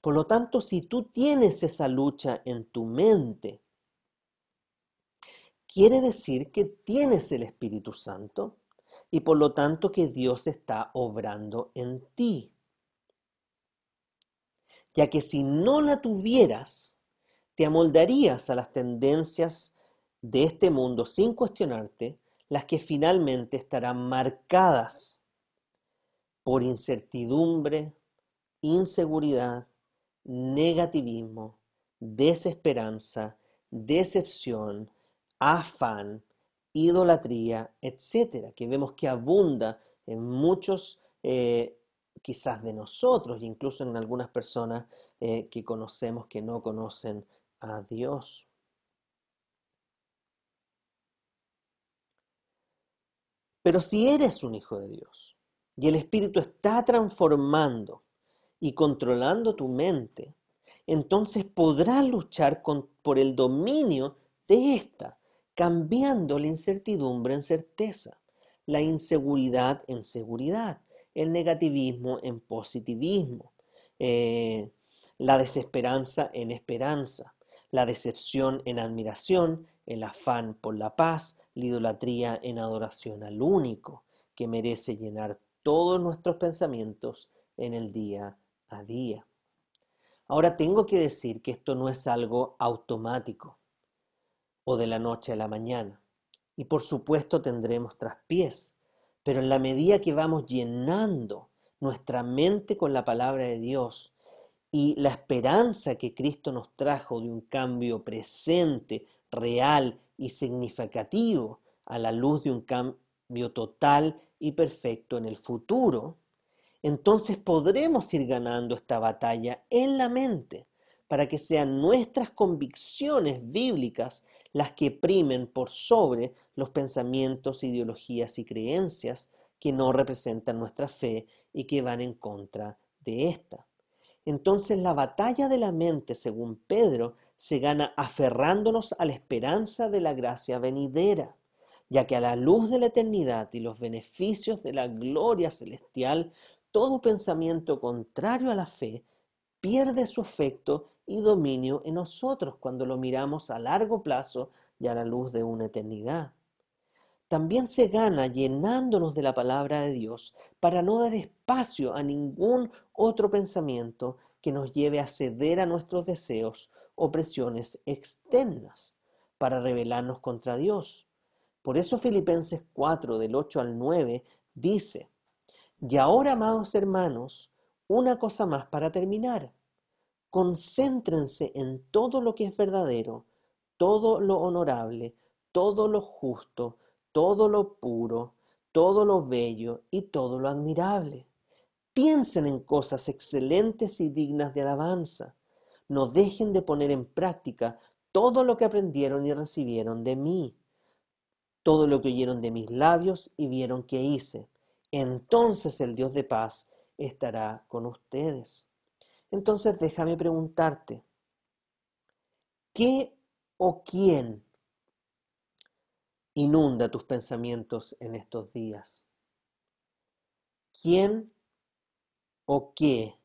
Por 0.00 0.14
lo 0.14 0.26
tanto, 0.26 0.60
si 0.60 0.82
tú 0.82 1.04
tienes 1.04 1.62
esa 1.62 1.86
lucha 1.86 2.42
en 2.44 2.64
tu 2.64 2.84
mente, 2.84 3.60
quiere 5.72 6.00
decir 6.00 6.50
que 6.50 6.64
tienes 6.64 7.30
el 7.30 7.44
Espíritu 7.44 7.92
Santo 7.92 8.56
y 9.12 9.20
por 9.20 9.36
lo 9.36 9.52
tanto 9.52 9.92
que 9.92 10.08
Dios 10.08 10.46
está 10.46 10.90
obrando 10.94 11.70
en 11.74 12.02
ti. 12.14 12.50
Ya 14.94 15.10
que 15.10 15.20
si 15.20 15.44
no 15.44 15.82
la 15.82 16.00
tuvieras, 16.00 16.96
te 17.54 17.66
amoldarías 17.66 18.48
a 18.48 18.54
las 18.54 18.72
tendencias 18.72 19.76
de 20.22 20.44
este 20.44 20.70
mundo 20.70 21.04
sin 21.04 21.34
cuestionarte, 21.34 22.18
las 22.48 22.64
que 22.64 22.78
finalmente 22.78 23.58
estarán 23.58 24.08
marcadas 24.08 25.20
por 26.42 26.62
incertidumbre, 26.62 27.94
inseguridad, 28.62 29.66
negativismo, 30.24 31.58
desesperanza, 32.00 33.36
decepción, 33.70 34.90
afán, 35.38 36.24
idolatría, 36.72 37.74
etcétera, 37.80 38.52
que 38.52 38.66
vemos 38.66 38.92
que 38.92 39.08
abunda 39.08 39.80
en 40.06 40.22
muchos 40.22 41.00
eh, 41.22 41.78
quizás 42.22 42.62
de 42.62 42.72
nosotros, 42.72 43.42
incluso 43.42 43.84
en 43.84 43.96
algunas 43.96 44.30
personas 44.30 44.86
eh, 45.20 45.48
que 45.48 45.64
conocemos 45.64 46.26
que 46.26 46.40
no 46.42 46.62
conocen 46.62 47.26
a 47.60 47.82
Dios. 47.82 48.48
Pero 53.62 53.80
si 53.80 54.08
eres 54.08 54.42
un 54.42 54.54
hijo 54.54 54.78
de 54.80 54.88
Dios 54.88 55.36
y 55.76 55.88
el 55.88 55.94
Espíritu 55.94 56.40
está 56.40 56.84
transformando 56.84 58.02
y 58.58 58.72
controlando 58.72 59.54
tu 59.54 59.68
mente, 59.68 60.34
entonces 60.86 61.44
podrás 61.44 62.06
luchar 62.06 62.62
por 63.02 63.18
el 63.18 63.36
dominio 63.36 64.16
de 64.48 64.74
esta, 64.74 65.18
cambiando 65.54 66.38
la 66.38 66.46
incertidumbre 66.46 67.34
en 67.34 67.42
certeza, 67.42 68.18
la 68.66 68.80
inseguridad 68.80 69.82
en 69.86 70.04
seguridad, 70.04 70.80
el 71.14 71.32
negativismo 71.32 72.18
en 72.22 72.40
positivismo, 72.40 73.52
eh, 73.98 74.70
la 75.18 75.38
desesperanza 75.38 76.30
en 76.32 76.50
esperanza, 76.50 77.34
la 77.70 77.86
decepción 77.86 78.62
en 78.64 78.78
admiración, 78.78 79.66
el 79.86 80.02
afán 80.04 80.54
por 80.54 80.76
la 80.76 80.96
paz, 80.96 81.38
la 81.54 81.66
idolatría 81.66 82.38
en 82.42 82.58
adoración 82.58 83.22
al 83.22 83.42
único 83.42 84.04
que 84.34 84.46
merece 84.46 84.96
llenar 84.96 85.38
todos 85.62 86.00
nuestros 86.00 86.36
pensamientos 86.36 87.28
en 87.56 87.74
el 87.74 87.92
día 87.92 88.36
a 88.68 88.82
día. 88.82 89.26
Ahora 90.28 90.56
tengo 90.56 90.86
que 90.86 90.98
decir 90.98 91.42
que 91.42 91.50
esto 91.50 91.74
no 91.74 91.88
es 91.88 92.06
algo 92.06 92.56
automático 92.58 93.58
o 94.64 94.76
de 94.76 94.86
la 94.86 94.98
noche 94.98 95.32
a 95.32 95.36
la 95.36 95.48
mañana. 95.48 96.00
Y 96.56 96.64
por 96.64 96.82
supuesto 96.82 97.42
tendremos 97.42 97.96
traspiés, 97.98 98.76
pero 99.22 99.40
en 99.40 99.48
la 99.48 99.58
medida 99.58 100.00
que 100.00 100.12
vamos 100.12 100.46
llenando 100.46 101.48
nuestra 101.80 102.22
mente 102.22 102.76
con 102.76 102.92
la 102.92 103.04
palabra 103.04 103.44
de 103.44 103.58
Dios 103.58 104.14
y 104.70 104.94
la 104.98 105.10
esperanza 105.10 105.96
que 105.96 106.14
Cristo 106.14 106.52
nos 106.52 106.74
trajo 106.76 107.20
de 107.20 107.28
un 107.28 107.42
cambio 107.42 108.04
presente, 108.04 109.06
real 109.30 110.00
y 110.16 110.28
significativo 110.30 111.60
a 111.86 111.98
la 111.98 112.12
luz 112.12 112.44
de 112.44 112.50
un 112.50 112.62
cambio 112.62 113.52
total 113.52 114.20
y 114.38 114.52
perfecto 114.52 115.18
en 115.18 115.26
el 115.26 115.36
futuro, 115.36 116.18
entonces 116.82 117.36
podremos 117.38 118.12
ir 118.14 118.26
ganando 118.26 118.74
esta 118.74 118.98
batalla 118.98 119.64
en 119.70 119.98
la 119.98 120.08
mente 120.08 120.66
para 121.06 121.28
que 121.28 121.38
sean 121.38 121.80
nuestras 121.80 122.30
convicciones 122.30 123.40
bíblicas 123.42 124.24
las 124.52 124.72
que 124.72 124.90
primen 124.90 125.46
por 125.46 125.70
sobre 125.70 126.34
los 126.54 126.70
pensamientos, 126.70 127.64
ideologías 127.64 128.38
y 128.38 128.44
creencias 128.44 129.30
que 129.58 129.72
no 129.72 129.92
representan 129.92 130.58
nuestra 130.58 130.88
fe 130.88 131.26
y 131.52 131.64
que 131.64 131.82
van 131.82 132.00
en 132.00 132.14
contra 132.14 132.78
de 133.00 133.28
esta. 133.28 133.66
Entonces 134.24 134.78
la 134.78 134.92
batalla 134.92 135.48
de 135.48 135.58
la 135.58 135.72
mente, 135.72 136.14
según 136.14 136.56
Pedro, 136.56 137.16
se 137.36 137.58
gana 137.58 137.92
aferrándonos 137.96 138.94
a 138.98 139.04
la 139.04 139.12
esperanza 139.12 139.88
de 139.88 140.00
la 140.00 140.14
gracia 140.14 140.58
venidera, 140.58 141.36
ya 141.88 142.06
que 142.06 142.16
a 142.16 142.20
la 142.20 142.36
luz 142.36 142.70
de 142.70 142.78
la 142.78 142.86
eternidad 142.86 143.50
y 143.52 143.60
los 143.60 143.80
beneficios 143.80 144.62
de 144.62 144.72
la 144.72 144.86
gloria 144.86 145.50
celestial, 145.50 146.32
todo 146.70 147.00
pensamiento 147.00 147.80
contrario 147.80 148.50
a 148.50 148.54
la 148.54 148.66
fe 148.66 149.04
pierde 149.60 150.06
su 150.06 150.20
efecto 150.20 150.91
y 151.12 151.20
dominio 151.20 151.82
en 151.84 151.94
nosotros 151.94 152.56
cuando 152.58 152.86
lo 152.86 152.96
miramos 152.96 153.50
a 153.50 153.58
largo 153.58 154.02
plazo 154.02 154.50
y 154.78 154.86
a 154.86 154.94
la 154.94 155.04
luz 155.04 155.30
de 155.32 155.42
una 155.42 155.66
eternidad. 155.66 156.32
También 157.28 157.68
se 157.68 157.88
gana 157.88 158.26
llenándonos 158.26 159.14
de 159.14 159.22
la 159.22 159.34
palabra 159.34 159.82
de 159.82 159.92
Dios 159.92 160.34
para 160.58 160.82
no 160.82 161.00
dar 161.00 161.14
espacio 161.14 161.94
a 161.94 162.02
ningún 162.02 162.70
otro 162.92 163.30
pensamiento 163.30 164.16
que 164.40 164.52
nos 164.52 164.72
lleve 164.72 165.00
a 165.00 165.06
ceder 165.06 165.60
a 165.60 165.66
nuestros 165.66 166.06
deseos 166.06 166.72
o 166.94 167.12
presiones 167.12 167.82
externas 167.86 168.96
para 169.38 169.60
rebelarnos 169.60 170.20
contra 170.20 170.56
Dios. 170.56 171.06
Por 171.62 171.78
eso 171.78 171.98
Filipenses 171.98 172.62
4 172.72 173.18
del 173.18 173.34
8 173.34 173.60
al 173.60 173.78
9 173.78 174.24
dice, 174.54 175.08
y 175.80 175.96
ahora, 175.96 176.32
amados 176.32 176.74
hermanos, 176.74 177.52
una 177.86 178.18
cosa 178.18 178.46
más 178.46 178.66
para 178.66 178.90
terminar 178.92 179.52
concéntrense 180.32 181.52
en 181.54 181.82
todo 181.90 182.22
lo 182.22 182.34
que 182.34 182.46
es 182.46 182.56
verdadero, 182.56 183.26
todo 183.76 184.18
lo 184.18 184.38
honorable, 184.38 185.14
todo 185.52 185.88
lo 185.88 186.00
justo, 186.00 186.78
todo 187.12 187.50
lo 187.50 187.74
puro, 187.74 188.32
todo 188.72 189.04
lo 189.04 189.26
bello 189.26 189.82
y 189.90 190.00
todo 190.00 190.38
lo 190.38 190.48
admirable. 190.48 191.26
Piensen 191.92 192.46
en 192.46 192.60
cosas 192.60 193.10
excelentes 193.10 194.00
y 194.00 194.08
dignas 194.08 194.54
de 194.54 194.62
alabanza. 194.62 195.36
No 195.86 196.06
dejen 196.06 196.54
de 196.54 196.62
poner 196.62 196.90
en 196.90 197.04
práctica 197.04 197.78
todo 198.10 198.42
lo 198.42 198.56
que 198.56 198.64
aprendieron 198.64 199.26
y 199.26 199.34
recibieron 199.34 200.02
de 200.02 200.16
mí, 200.16 200.56
todo 201.62 201.86
lo 201.86 202.00
que 202.00 202.08
oyeron 202.08 202.40
de 202.40 202.50
mis 202.50 202.70
labios 202.70 203.30
y 203.36 203.48
vieron 203.48 203.82
que 203.82 204.00
hice. 204.00 204.48
Entonces 204.92 205.78
el 205.82 205.94
Dios 205.94 206.14
de 206.14 206.24
paz 206.24 206.68
estará 206.96 207.66
con 207.68 207.84
ustedes. 207.84 208.71
Entonces 209.32 209.78
déjame 209.80 210.14
preguntarte, 210.18 211.02
¿qué 212.74 213.16
o 213.56 213.82
quién 213.82 214.44
inunda 216.34 216.90
tus 216.90 217.04
pensamientos 217.04 217.96
en 217.98 218.14
estos 218.14 218.52
días? 218.52 219.06
¿Quién 220.82 221.32
o 222.44 222.74
qué 222.74 223.18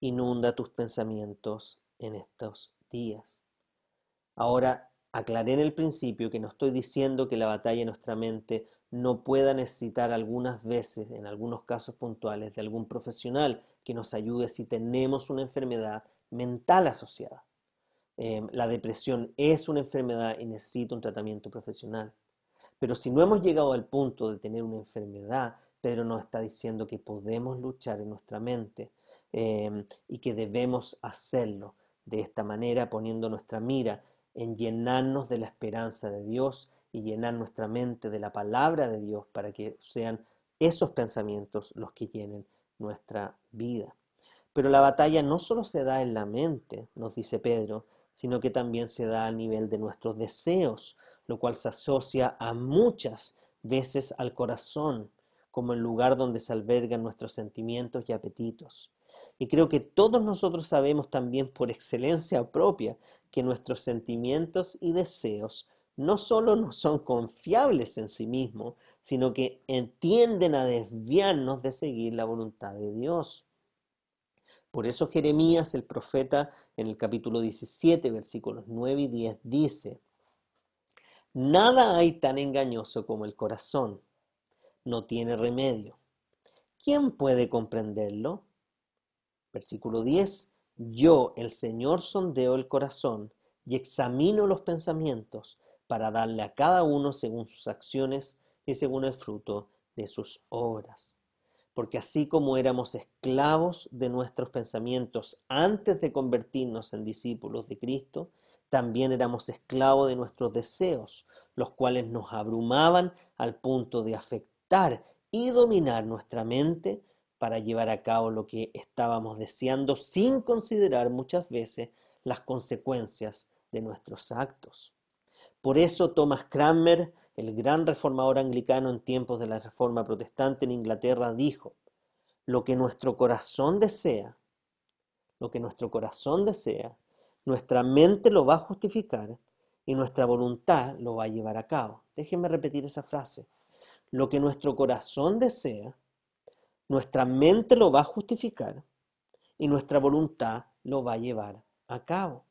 inunda 0.00 0.56
tus 0.56 0.68
pensamientos 0.70 1.80
en 2.00 2.16
estos 2.16 2.72
días? 2.90 3.40
Ahora, 4.34 4.90
aclaré 5.12 5.52
en 5.52 5.60
el 5.60 5.74
principio 5.74 6.28
que 6.28 6.40
no 6.40 6.48
estoy 6.48 6.72
diciendo 6.72 7.28
que 7.28 7.36
la 7.36 7.46
batalla 7.46 7.82
en 7.82 7.86
nuestra 7.86 8.16
mente 8.16 8.66
no 8.90 9.22
pueda 9.22 9.54
necesitar 9.54 10.10
algunas 10.10 10.64
veces, 10.64 11.08
en 11.12 11.24
algunos 11.24 11.62
casos 11.62 11.94
puntuales, 11.94 12.52
de 12.52 12.60
algún 12.60 12.86
profesional 12.88 13.64
que 13.86 13.94
nos 13.94 14.14
ayude 14.14 14.48
si 14.48 14.64
tenemos 14.64 15.30
una 15.30 15.42
enfermedad 15.42 16.02
mental 16.30 16.88
asociada. 16.88 17.44
Em, 18.16 18.48
la 18.50 18.66
depresión 18.66 19.32
es 19.36 19.68
una 19.68 19.78
enfermedad 19.78 20.40
y 20.40 20.44
necesita 20.44 20.96
un 20.96 21.00
tratamiento 21.00 21.50
profesional. 21.50 22.12
Pero 22.80 22.96
si 22.96 23.12
no 23.12 23.22
hemos 23.22 23.42
llegado 23.42 23.72
al 23.72 23.84
punto 23.84 24.32
de 24.32 24.38
tener 24.38 24.64
una 24.64 24.78
enfermedad, 24.78 25.54
Pedro 25.80 26.04
nos 26.04 26.20
está 26.20 26.40
diciendo 26.40 26.88
que 26.88 26.98
podemos 26.98 27.60
luchar 27.60 28.00
en 28.00 28.10
nuestra 28.10 28.40
mente 28.40 28.90
em, 29.32 29.86
y 30.08 30.18
que 30.18 30.34
debemos 30.34 30.98
hacerlo 31.00 31.76
de 32.06 32.20
esta 32.20 32.42
manera, 32.42 32.90
poniendo 32.90 33.28
nuestra 33.28 33.60
mira 33.60 34.02
en 34.34 34.56
llenarnos 34.56 35.28
de 35.28 35.38
la 35.38 35.46
esperanza 35.46 36.10
de 36.10 36.24
Dios 36.24 36.70
y 36.90 37.02
llenar 37.02 37.34
nuestra 37.34 37.68
mente 37.68 38.10
de 38.10 38.18
la 38.18 38.32
palabra 38.32 38.88
de 38.88 39.00
Dios 39.00 39.26
para 39.30 39.52
que 39.52 39.76
sean 39.78 40.24
esos 40.58 40.90
pensamientos 40.90 41.72
los 41.76 41.92
que 41.92 42.08
llenen 42.08 42.46
nuestra 42.78 43.36
vida. 43.52 43.94
Pero 44.52 44.70
la 44.70 44.80
batalla 44.80 45.22
no 45.22 45.38
solo 45.38 45.64
se 45.64 45.84
da 45.84 46.02
en 46.02 46.14
la 46.14 46.24
mente, 46.26 46.88
nos 46.94 47.14
dice 47.14 47.38
Pedro, 47.38 47.84
sino 48.12 48.40
que 48.40 48.50
también 48.50 48.88
se 48.88 49.04
da 49.04 49.26
a 49.26 49.32
nivel 49.32 49.68
de 49.68 49.78
nuestros 49.78 50.16
deseos, 50.16 50.96
lo 51.26 51.38
cual 51.38 51.56
se 51.56 51.68
asocia 51.68 52.36
a 52.38 52.54
muchas 52.54 53.36
veces 53.62 54.14
al 54.16 54.32
corazón, 54.32 55.10
como 55.50 55.74
el 55.74 55.80
lugar 55.80 56.16
donde 56.16 56.40
se 56.40 56.52
albergan 56.52 57.02
nuestros 57.02 57.32
sentimientos 57.32 58.08
y 58.08 58.12
apetitos. 58.12 58.90
Y 59.38 59.48
creo 59.48 59.68
que 59.68 59.80
todos 59.80 60.22
nosotros 60.22 60.66
sabemos 60.66 61.10
también 61.10 61.50
por 61.52 61.70
excelencia 61.70 62.50
propia 62.50 62.96
que 63.30 63.42
nuestros 63.42 63.80
sentimientos 63.80 64.78
y 64.80 64.92
deseos 64.92 65.68
no 65.96 66.18
solo 66.18 66.56
no 66.56 66.72
son 66.72 66.98
confiables 66.98 67.98
en 67.98 68.08
sí 68.08 68.26
mismos, 68.26 68.74
sino 69.06 69.32
que 69.32 69.62
tienden 70.00 70.56
a 70.56 70.64
desviarnos 70.64 71.62
de 71.62 71.70
seguir 71.70 72.14
la 72.14 72.24
voluntad 72.24 72.74
de 72.74 72.92
Dios. 72.92 73.46
Por 74.72 74.84
eso 74.84 75.08
Jeremías, 75.08 75.76
el 75.76 75.84
profeta, 75.84 76.50
en 76.76 76.88
el 76.88 76.96
capítulo 76.96 77.40
17, 77.40 78.10
versículos 78.10 78.64
9 78.66 79.02
y 79.02 79.06
10, 79.06 79.38
dice, 79.44 80.00
Nada 81.32 81.96
hay 81.96 82.18
tan 82.18 82.36
engañoso 82.36 83.06
como 83.06 83.24
el 83.24 83.36
corazón, 83.36 84.00
no 84.84 85.04
tiene 85.04 85.36
remedio. 85.36 86.00
¿Quién 86.82 87.12
puede 87.12 87.48
comprenderlo? 87.48 88.42
Versículo 89.52 90.02
10, 90.02 90.50
Yo, 90.78 91.32
el 91.36 91.52
Señor, 91.52 92.00
sondeo 92.00 92.56
el 92.56 92.66
corazón 92.66 93.32
y 93.64 93.76
examino 93.76 94.48
los 94.48 94.62
pensamientos 94.62 95.60
para 95.86 96.10
darle 96.10 96.42
a 96.42 96.54
cada 96.54 96.82
uno 96.82 97.12
según 97.12 97.46
sus 97.46 97.68
acciones 97.68 98.40
y 98.66 98.74
según 98.74 99.04
el 99.04 99.14
fruto 99.14 99.68
de 99.94 100.06
sus 100.08 100.42
obras. 100.50 101.16
Porque 101.72 101.98
así 101.98 102.26
como 102.26 102.56
éramos 102.56 102.94
esclavos 102.94 103.88
de 103.92 104.08
nuestros 104.08 104.50
pensamientos 104.50 105.38
antes 105.48 106.00
de 106.00 106.12
convertirnos 106.12 106.92
en 106.92 107.04
discípulos 107.04 107.66
de 107.66 107.78
Cristo, 107.78 108.30
también 108.68 109.12
éramos 109.12 109.48
esclavos 109.48 110.08
de 110.08 110.16
nuestros 110.16 110.52
deseos, 110.52 111.26
los 111.54 111.70
cuales 111.70 112.06
nos 112.06 112.32
abrumaban 112.32 113.12
al 113.36 113.54
punto 113.54 114.02
de 114.02 114.16
afectar 114.16 115.04
y 115.30 115.50
dominar 115.50 116.04
nuestra 116.04 116.44
mente 116.44 117.02
para 117.38 117.58
llevar 117.58 117.88
a 117.90 118.02
cabo 118.02 118.30
lo 118.30 118.46
que 118.46 118.70
estábamos 118.74 119.38
deseando 119.38 119.96
sin 119.96 120.40
considerar 120.40 121.10
muchas 121.10 121.48
veces 121.48 121.90
las 122.24 122.40
consecuencias 122.40 123.48
de 123.70 123.82
nuestros 123.82 124.32
actos. 124.32 124.95
Por 125.66 125.78
eso 125.78 126.12
Thomas 126.12 126.44
Cranmer, 126.44 127.12
el 127.34 127.52
gran 127.52 127.88
reformador 127.88 128.38
anglicano 128.38 128.88
en 128.88 129.00
tiempos 129.00 129.40
de 129.40 129.48
la 129.48 129.58
Reforma 129.58 130.04
Protestante 130.04 130.64
en 130.64 130.70
Inglaterra, 130.70 131.32
dijo, 131.32 131.74
lo 132.44 132.62
que 132.62 132.76
nuestro 132.76 133.16
corazón 133.16 133.80
desea, 133.80 134.38
lo 135.40 135.50
que 135.50 135.58
nuestro 135.58 135.90
corazón 135.90 136.44
desea, 136.44 136.96
nuestra 137.44 137.82
mente 137.82 138.30
lo 138.30 138.46
va 138.46 138.54
a 138.54 138.58
justificar 138.58 139.38
y 139.84 139.96
nuestra 139.96 140.24
voluntad 140.24 140.94
lo 141.00 141.16
va 141.16 141.24
a 141.24 141.34
llevar 141.34 141.56
a 141.56 141.66
cabo. 141.66 142.04
Déjenme 142.14 142.46
repetir 142.46 142.84
esa 142.84 143.02
frase. 143.02 143.48
Lo 144.12 144.28
que 144.28 144.38
nuestro 144.38 144.76
corazón 144.76 145.40
desea, 145.40 145.98
nuestra 146.86 147.24
mente 147.24 147.74
lo 147.74 147.90
va 147.90 148.02
a 148.02 148.04
justificar 148.04 148.84
y 149.58 149.66
nuestra 149.66 149.98
voluntad 149.98 150.66
lo 150.84 151.02
va 151.02 151.14
a 151.14 151.18
llevar 151.18 151.60
a 151.88 152.04
cabo. 152.04 152.45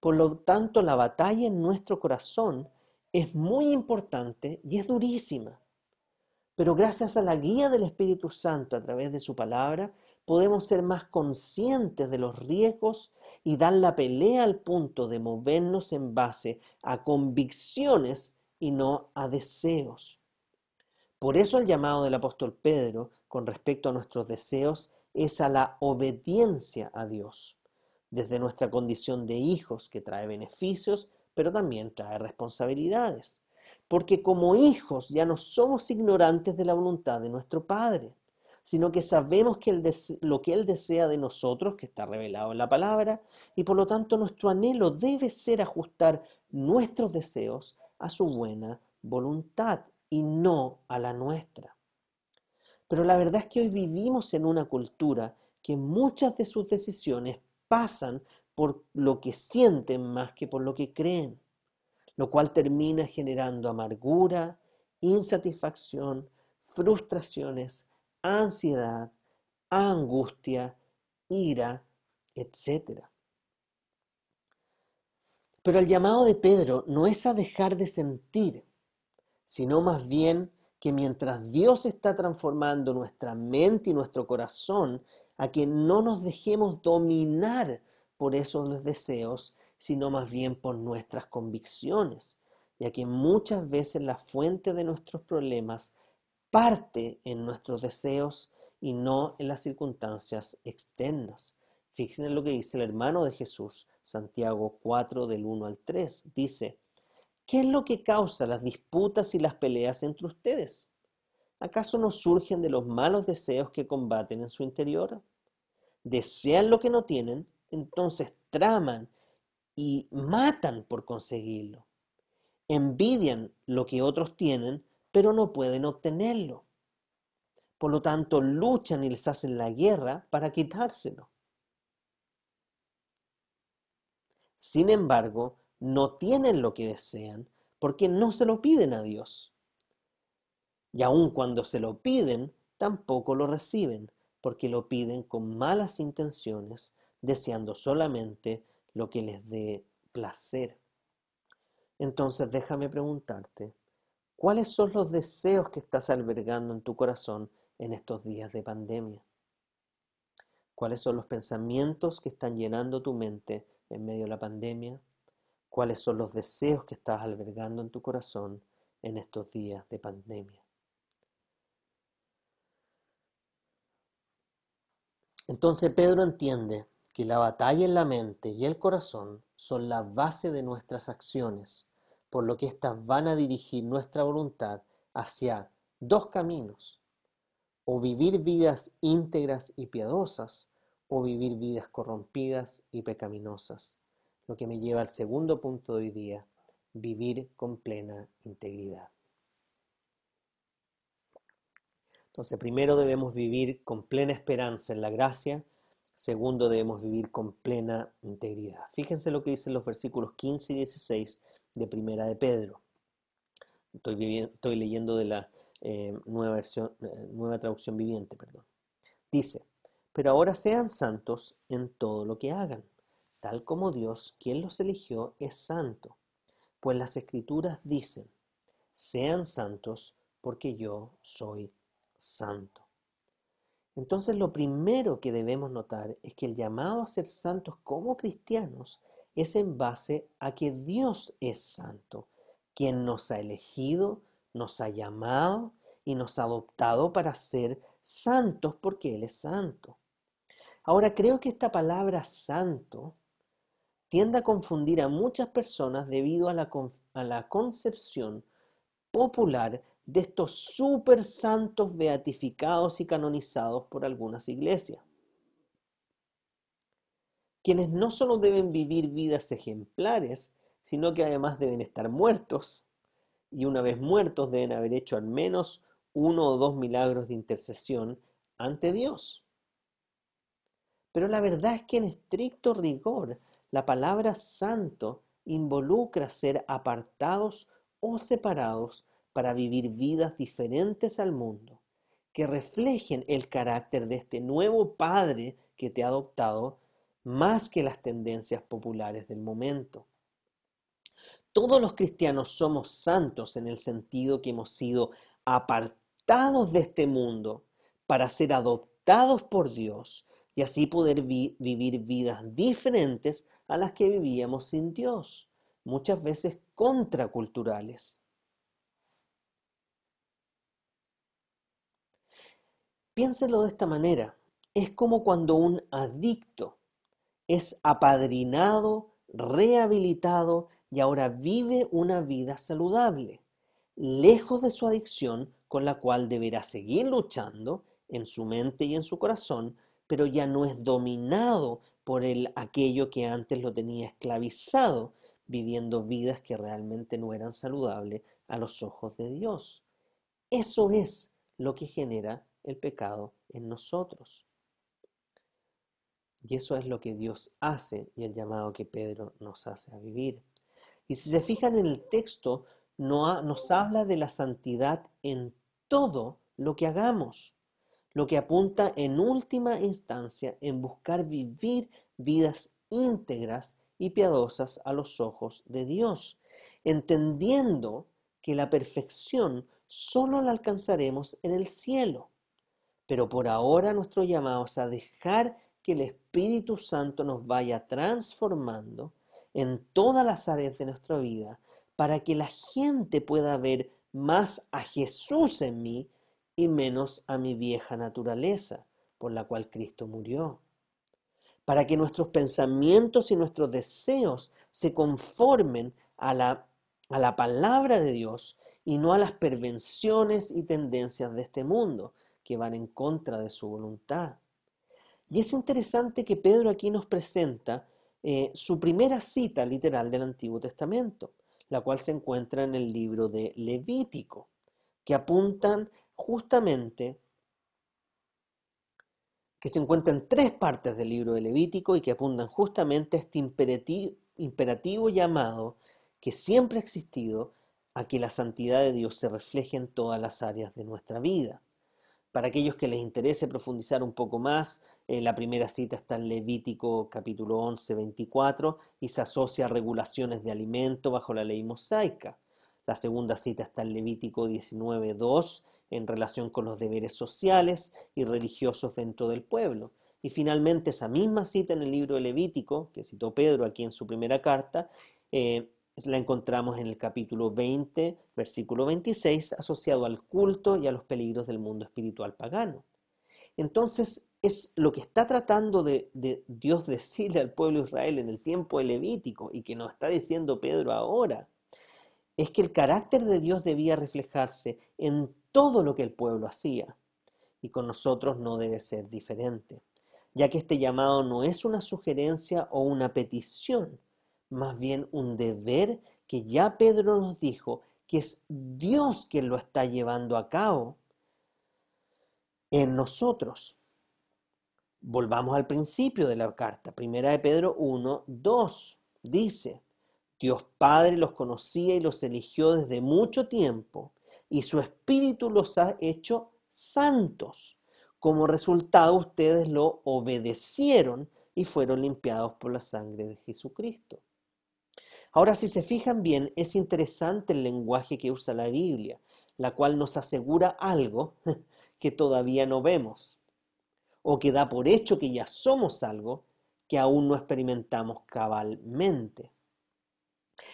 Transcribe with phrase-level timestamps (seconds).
[0.00, 2.68] Por lo tanto, la batalla en nuestro corazón
[3.12, 5.60] es muy importante y es durísima.
[6.56, 9.92] Pero gracias a la guía del Espíritu Santo a través de su palabra,
[10.24, 15.92] podemos ser más conscientes de los riesgos y dar la pelea al punto de movernos
[15.92, 20.20] en base a convicciones y no a deseos.
[21.18, 25.76] Por eso el llamado del apóstol Pedro con respecto a nuestros deseos es a la
[25.80, 27.58] obediencia a Dios,
[28.10, 33.40] desde nuestra condición de hijos que trae beneficios, pero también trae responsabilidades.
[33.88, 38.14] Porque como hijos ya no somos ignorantes de la voluntad de nuestro Padre,
[38.62, 39.82] sino que sabemos que
[40.20, 43.22] lo que Él desea de nosotros, que está revelado en la palabra,
[43.56, 49.80] y por lo tanto nuestro anhelo debe ser ajustar nuestros deseos a su buena voluntad
[50.08, 51.76] y no a la nuestra.
[52.88, 57.38] Pero la verdad es que hoy vivimos en una cultura que muchas de sus decisiones
[57.70, 58.20] pasan
[58.56, 61.40] por lo que sienten más que por lo que creen,
[62.16, 64.58] lo cual termina generando amargura,
[65.00, 66.28] insatisfacción,
[66.64, 67.88] frustraciones,
[68.22, 69.12] ansiedad,
[69.70, 70.76] angustia,
[71.28, 71.84] ira,
[72.34, 73.04] etc.
[75.62, 78.64] Pero el llamado de Pedro no es a dejar de sentir,
[79.44, 85.04] sino más bien que mientras Dios está transformando nuestra mente y nuestro corazón,
[85.40, 87.80] a que no nos dejemos dominar
[88.18, 92.38] por esos deseos, sino más bien por nuestras convicciones,
[92.78, 95.94] ya que muchas veces la fuente de nuestros problemas
[96.50, 101.56] parte en nuestros deseos y no en las circunstancias externas.
[101.92, 106.34] Fíjense en lo que dice el hermano de Jesús, Santiago 4 del 1 al 3.
[106.34, 106.78] Dice,
[107.46, 110.90] ¿qué es lo que causa las disputas y las peleas entre ustedes?
[111.60, 115.22] ¿Acaso no surgen de los malos deseos que combaten en su interior?
[116.02, 119.08] Desean lo que no tienen, entonces traman
[119.76, 121.86] y matan por conseguirlo.
[122.68, 126.64] Envidian lo que otros tienen, pero no pueden obtenerlo.
[127.78, 131.30] Por lo tanto, luchan y les hacen la guerra para quitárselo.
[134.56, 139.54] Sin embargo, no tienen lo que desean porque no se lo piden a Dios.
[140.92, 144.10] Y aun cuando se lo piden, tampoco lo reciben
[144.40, 150.78] porque lo piden con malas intenciones, deseando solamente lo que les dé placer.
[151.98, 153.74] Entonces déjame preguntarte,
[154.36, 159.22] ¿cuáles son los deseos que estás albergando en tu corazón en estos días de pandemia?
[160.74, 164.98] ¿Cuáles son los pensamientos que están llenando tu mente en medio de la pandemia,
[165.68, 168.62] cuáles son los deseos que estás albergando en tu corazón
[169.02, 170.59] en estos días de pandemia.
[175.50, 180.52] Entonces Pedro entiende que la batalla en la mente y el corazón son la base
[180.52, 181.88] de nuestras acciones,
[182.30, 184.82] por lo que éstas van a dirigir nuestra voluntad
[185.12, 187.00] hacia dos caminos,
[187.84, 190.68] o vivir vidas íntegras y piadosas,
[191.08, 193.98] o vivir vidas corrompidas y pecaminosas.
[194.46, 196.46] Lo que me lleva al segundo punto de hoy día,
[196.92, 199.08] vivir con plena integridad.
[202.40, 205.62] Entonces, primero debemos vivir con plena esperanza en la gracia,
[206.14, 208.80] segundo debemos vivir con plena integridad.
[208.94, 211.38] Fíjense lo que dicen los versículos 15 y 16
[211.74, 212.80] de Primera de Pedro.
[213.92, 214.16] Estoy,
[214.74, 215.50] leyendo de la
[215.82, 218.64] eh, nueva, eh, nueva traducción viviente, perdón.
[219.30, 219.66] Dice,
[220.14, 222.82] pero ahora sean santos en todo lo que hagan,
[223.40, 226.16] tal como Dios, quien los eligió, es santo.
[226.80, 228.30] Pues las escrituras dicen,
[228.94, 231.70] sean santos porque yo soy
[232.20, 232.82] santo.
[233.96, 239.00] Entonces lo primero que debemos notar es que el llamado a ser santos como cristianos
[239.34, 242.28] es en base a que Dios es santo,
[242.74, 244.20] quien nos ha elegido,
[244.52, 245.72] nos ha llamado
[246.04, 249.96] y nos ha adoptado para ser santos porque Él es santo.
[250.84, 253.14] Ahora creo que esta palabra santo
[254.08, 256.70] tiende a confundir a muchas personas debido a la,
[257.14, 258.44] a la concepción
[259.10, 265.04] popular de estos super santos beatificados y canonizados por algunas iglesias,
[267.62, 272.86] quienes no solo deben vivir vidas ejemplares, sino que además deben estar muertos,
[273.52, 278.18] y una vez muertos deben haber hecho al menos uno o dos milagros de intercesión
[278.58, 279.44] ante Dios.
[281.12, 283.38] Pero la verdad es que en estricto rigor,
[283.70, 287.68] la palabra santo involucra ser apartados
[288.00, 291.80] o separados para vivir vidas diferentes al mundo,
[292.32, 296.78] que reflejen el carácter de este nuevo Padre que te ha adoptado
[297.24, 300.06] más que las tendencias populares del momento.
[301.52, 305.10] todos los cristianos somos santos en el sentido que hemos sido
[305.44, 307.64] apartados de este mundo
[308.06, 314.66] para ser adoptados por Dios y así poder vivir vidas diferentes a las que vivíamos
[314.66, 315.50] sin Dios,
[315.84, 318.19] muchas veces contraculturales.
[323.20, 324.34] Piénselo de esta manera.
[324.72, 326.78] Es como cuando un adicto
[327.48, 333.42] es apadrinado, rehabilitado y ahora vive una vida saludable,
[333.94, 339.04] lejos de su adicción con la cual deberá seguir luchando en su mente y en
[339.04, 345.12] su corazón, pero ya no es dominado por el, aquello que antes lo tenía esclavizado,
[345.46, 349.84] viviendo vidas que realmente no eran saludables a los ojos de Dios.
[350.48, 354.46] Eso es lo que genera el pecado en nosotros.
[356.42, 359.98] Y eso es lo que Dios hace y el llamado que Pedro nos hace a
[359.98, 360.42] vivir.
[361.06, 365.54] Y si se fijan en el texto, nos habla de la santidad en
[365.88, 367.54] todo lo que hagamos,
[368.12, 375.20] lo que apunta en última instancia en buscar vivir vidas íntegras y piadosas a los
[375.20, 376.38] ojos de Dios,
[376.84, 378.06] entendiendo
[378.42, 382.30] que la perfección solo la alcanzaremos en el cielo.
[383.10, 389.12] Pero por ahora nuestro llamado es a dejar que el Espíritu Santo nos vaya transformando
[389.52, 391.58] en todas las áreas de nuestra vida
[391.96, 396.08] para que la gente pueda ver más a Jesús en mí
[396.54, 398.86] y menos a mi vieja naturaleza
[399.18, 400.60] por la cual Cristo murió.
[401.64, 406.64] Para que nuestros pensamientos y nuestros deseos se conformen a la,
[407.08, 412.14] a la palabra de Dios y no a las pervenciones y tendencias de este mundo,
[412.42, 414.38] que van en contra de su voluntad.
[415.28, 417.86] Y es interesante que Pedro aquí nos presenta
[418.22, 421.32] eh, su primera cita literal del Antiguo Testamento,
[421.68, 424.48] la cual se encuentra en el libro de Levítico,
[425.04, 427.20] que apuntan justamente,
[429.58, 433.20] que se encuentra en tres partes del libro de Levítico y que apuntan justamente a
[433.20, 435.76] este imperativo, imperativo llamado
[436.18, 437.54] que siempre ha existido
[437.94, 441.62] a que la santidad de Dios se refleje en todas las áreas de nuestra vida.
[442.32, 446.28] Para aquellos que les interese profundizar un poco más, eh, la primera cita está en
[446.28, 452.38] Levítico capítulo 11, 24 y se asocia a regulaciones de alimento bajo la ley mosaica.
[452.86, 458.24] La segunda cita está en Levítico 19, 2 en relación con los deberes sociales y
[458.24, 459.90] religiosos dentro del pueblo.
[460.22, 463.90] Y finalmente esa misma cita en el libro de Levítico, que citó Pedro aquí en
[463.90, 464.88] su primera carta,
[465.32, 465.68] eh,
[466.04, 471.46] la encontramos en el capítulo 20, versículo 26, asociado al culto y a los peligros
[471.46, 472.84] del mundo espiritual pagano.
[473.56, 478.28] Entonces, es lo que está tratando de, de, Dios decirle al pueblo de Israel en
[478.28, 481.48] el tiempo de Levítico y que nos está diciendo Pedro ahora,
[482.36, 486.96] es que el carácter de Dios debía reflejarse en todo lo que el pueblo hacía
[487.60, 489.82] y con nosotros no debe ser diferente,
[490.32, 494.00] ya que este llamado no es una sugerencia o una petición,
[494.50, 499.84] más bien un deber que ya Pedro nos dijo que es Dios quien lo está
[499.84, 500.98] llevando a cabo
[502.70, 503.78] en nosotros.
[505.00, 509.00] Volvamos al principio de la carta, primera de Pedro 1, 2.
[509.22, 509.82] Dice,
[510.38, 514.12] Dios Padre los conocía y los eligió desde mucho tiempo,
[514.48, 517.78] y su Espíritu los ha hecho santos.
[518.18, 524.20] Como resultado, ustedes lo obedecieron y fueron limpiados por la sangre de Jesucristo.
[525.32, 529.20] Ahora, si se fijan bien, es interesante el lenguaje que usa la Biblia,
[529.58, 531.34] la cual nos asegura algo
[532.00, 533.40] que todavía no vemos,
[534.22, 536.44] o que da por hecho que ya somos algo
[536.88, 539.52] que aún no experimentamos cabalmente.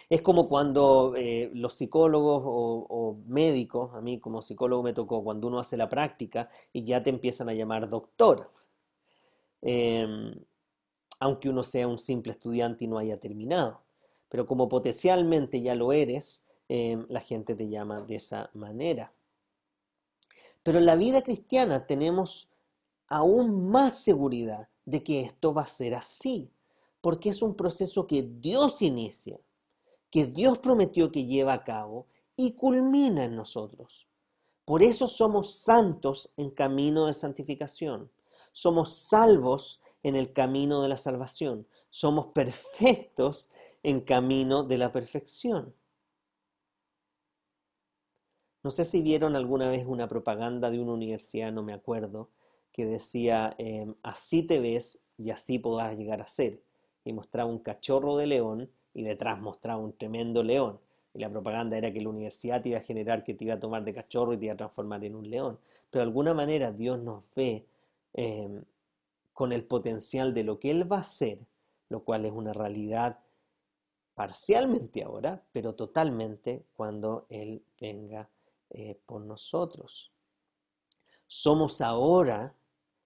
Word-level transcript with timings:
Es 0.09 0.23
como 0.23 0.49
cuando 0.49 1.14
eh, 1.16 1.51
los 1.55 1.75
psicólogos 1.75 2.42
o, 2.45 3.19
médicos, 3.27 3.95
a 3.95 4.01
mí 4.01 4.19
como 4.21 4.42
psicólogo 4.42 4.83
me 4.83 4.95
tocó, 4.95 5.23
cuando 5.23 5.49
uno 5.49 5.59
hace 5.59 5.77
la 5.77 5.88
práctica 5.88 6.49
y 6.73 6.85
ya 6.85 7.03
te 7.03 7.11
empiezan 7.11 7.49
a 7.51 7.55
llamar 7.55 7.88
doctor, 7.88 8.51
em, 9.62 10.35
aunque 11.21 11.49
uno 11.51 11.62
sea 11.62 11.88
un 11.88 11.99
simple 11.99 12.33
estudiante 12.33 12.85
y 12.85 12.88
no 12.88 12.99
haya 12.99 13.19
terminado 13.21 13.86
pero 14.29 14.47
como 14.47 14.69
potencialmente 14.69 15.62
ya 15.62 15.75
lo 15.75 15.93
eres, 15.93 16.45
em, 16.69 17.07
la 17.09 17.21
gente 17.21 17.55
te 17.55 17.69
llama 17.69 18.03
de 18.03 18.17
esa 18.17 18.51
manera. 18.55 19.12
Pero 20.62 20.79
en 20.79 20.87
la 20.87 20.97
vida 20.97 21.23
cristiana 21.23 21.87
tenemos 21.87 22.53
aún 23.09 23.69
más 23.71 23.99
seguridad 23.99 24.69
de 24.85 25.03
que 25.03 25.21
esto 25.21 25.55
va 25.55 25.62
a 25.62 25.69
ser 25.69 25.95
así, 25.95 26.51
porque 27.01 27.31
es 27.31 27.43
un 27.43 27.55
proceso 27.55 28.07
que 28.07 28.23
Dios 28.23 28.83
inicia, 28.83 29.39
que 30.11 30.27
Dios 30.27 30.59
prometió 30.59 31.12
que 31.12 31.25
lleva 31.25 31.53
a 31.53 31.65
cabo 31.65 32.07
y 32.37 32.53
culmina 32.53 33.25
en 33.25 33.37
nosotros. 33.37 34.09
Por 34.65 34.83
eso 34.83 35.07
somos 35.07 35.55
santos 35.55 36.33
en 36.37 36.51
camino 36.51 37.07
de 37.07 37.15
santificación. 37.15 38.11
Somos 38.53 38.93
salvos 38.95 39.81
en 40.03 40.17
el 40.17 40.33
camino 40.33 40.83
de 40.83 40.89
la 40.89 40.97
salvación. 40.97 41.67
Somos 41.91 42.27
perfectos 42.35 43.51
en 43.87 44.01
camino 44.01 44.64
de 44.64 44.79
la 44.79 44.90
perfección. 44.90 45.72
No 48.64 48.72
sé 48.72 48.85
si 48.85 49.01
vieron 49.01 49.37
alguna 49.37 49.68
vez 49.68 49.87
una 49.87 50.09
propaganda 50.09 50.72
de 50.72 50.81
una 50.81 50.92
universidad, 50.92 51.53
no 51.53 51.62
me 51.62 51.72
acuerdo, 51.72 52.29
que 52.72 52.85
decía, 52.85 53.55
em, 53.59 53.94
así 54.03 54.42
te 54.42 54.59
ves 54.59 55.07
y 55.16 55.31
así 55.31 55.61
podrás 55.61 55.96
llegar 55.96 56.20
a 56.20 56.27
ser. 56.27 56.61
Y 57.05 57.12
mostraba 57.12 57.49
un 57.49 57.61
cachorro 57.61 58.16
de 58.16 58.27
león 58.27 58.68
y 58.92 59.05
detrás 59.05 59.40
mostraba 59.40 59.81
un 59.81 59.92
tremendo 59.92 60.42
león. 60.42 60.81
Y 61.14 61.20
la 61.20 61.31
propaganda 61.31 61.79
era 61.79 61.92
que 61.92 62.01
la 62.01 62.09
universidad 62.09 62.62
te 62.62 62.70
iba 62.70 62.79
a 62.79 62.83
generar 62.83 63.22
que 63.22 63.35
te 63.35 63.44
iba 63.44 63.55
a 63.55 63.61
tomar 63.61 63.85
de 63.85 63.94
cachorro 63.94 64.33
y 64.33 64.37
te 64.37 64.46
iba 64.46 64.55
a 64.55 64.57
transformar 64.57 65.05
en 65.05 65.14
un 65.14 65.31
león. 65.31 65.61
Pero 65.90 66.03
de 66.03 66.09
alguna 66.09 66.35
manera 66.35 66.72
Dios 66.72 66.99
nos 66.99 67.22
ve 67.37 67.68
em, 68.14 68.64
con 69.33 69.53
el 69.53 69.62
potencial 69.62 70.35
de 70.35 70.42
lo 70.42 70.59
que 70.59 70.72
Él 70.72 70.90
va 70.90 70.96
a 70.96 71.01
hacer, 71.01 71.38
lo 71.88 72.03
cual 72.03 72.25
es 72.25 72.33
una 72.33 72.53
realidad 72.53 73.20
parcialmente 74.17 75.05
ahora, 75.05 75.47
pero 75.53 75.75
totalmente 75.75 76.65
cuando 76.73 77.27
Él 77.29 77.63
venga 77.79 78.31
eh, 78.71 78.99
por 79.05 79.21
nosotros. 79.21 80.11
Somos 81.27 81.83
ahora 81.83 82.57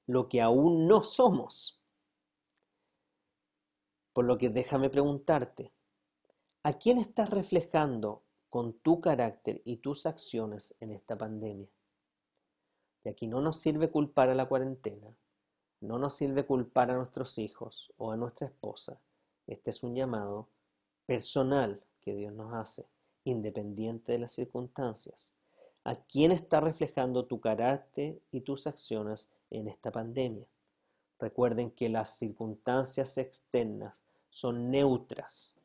lo 0.07 0.29
que 0.29 0.41
aún 0.41 0.87
no 0.87 1.03
somos. 1.03 1.83
Por 4.13 4.25
lo 4.25 4.39
que 4.39 4.51
déjame 4.51 4.89
preguntarte, 4.89 5.73
¿a 6.63 6.75
quién 6.75 6.99
estás 6.99 7.29
reflejando 7.29 8.23
con 8.49 8.75
tu 8.75 9.01
carácter 9.01 9.63
y 9.65 9.79
tus 9.79 10.07
acciones 10.07 10.77
en 10.79 10.93
esta 10.93 11.19
pandemia? 11.19 11.69
Y 13.03 13.09
aquí 13.09 13.27
no 13.27 13.41
nos 13.41 13.57
sirve 13.57 13.91
culpar 13.91 14.29
a 14.29 14.35
la 14.37 14.47
cuarentena, 14.47 15.13
no 15.81 15.99
nos 15.99 16.15
sirve 16.15 16.47
culpar 16.47 16.93
a 16.93 16.97
nuestros 16.97 17.37
hijos 17.39 17.93
o 17.97 18.13
a 18.13 18.17
nuestra 18.17 18.47
esposa. 18.47 19.01
Este 19.49 19.71
es 19.71 19.83
un 19.83 19.97
llamado 19.97 20.49
personal 21.11 21.83
que 22.03 22.15
Dios 22.15 22.33
nos 22.33 22.55
hace, 22.55 22.87
independiente 23.25 24.13
de 24.13 24.21
las 24.21 24.31
circunstancias. 24.31 25.33
¿A 25.83 25.97
quién 25.97 26.31
está 26.31 26.61
reflejando 26.61 27.25
tu 27.25 27.41
carácter 27.41 28.21
y 28.31 28.43
tus 28.43 28.69
acciones 28.69 29.29
en 29.51 29.67
esta 29.67 29.91
pandemia? 29.91 30.47
Recuerden 31.19 31.73
que 31.73 31.89
las 31.89 32.17
circunstancias 32.17 33.19
externas 33.19 34.05
son 34.29 34.71
neutras. 34.71 35.57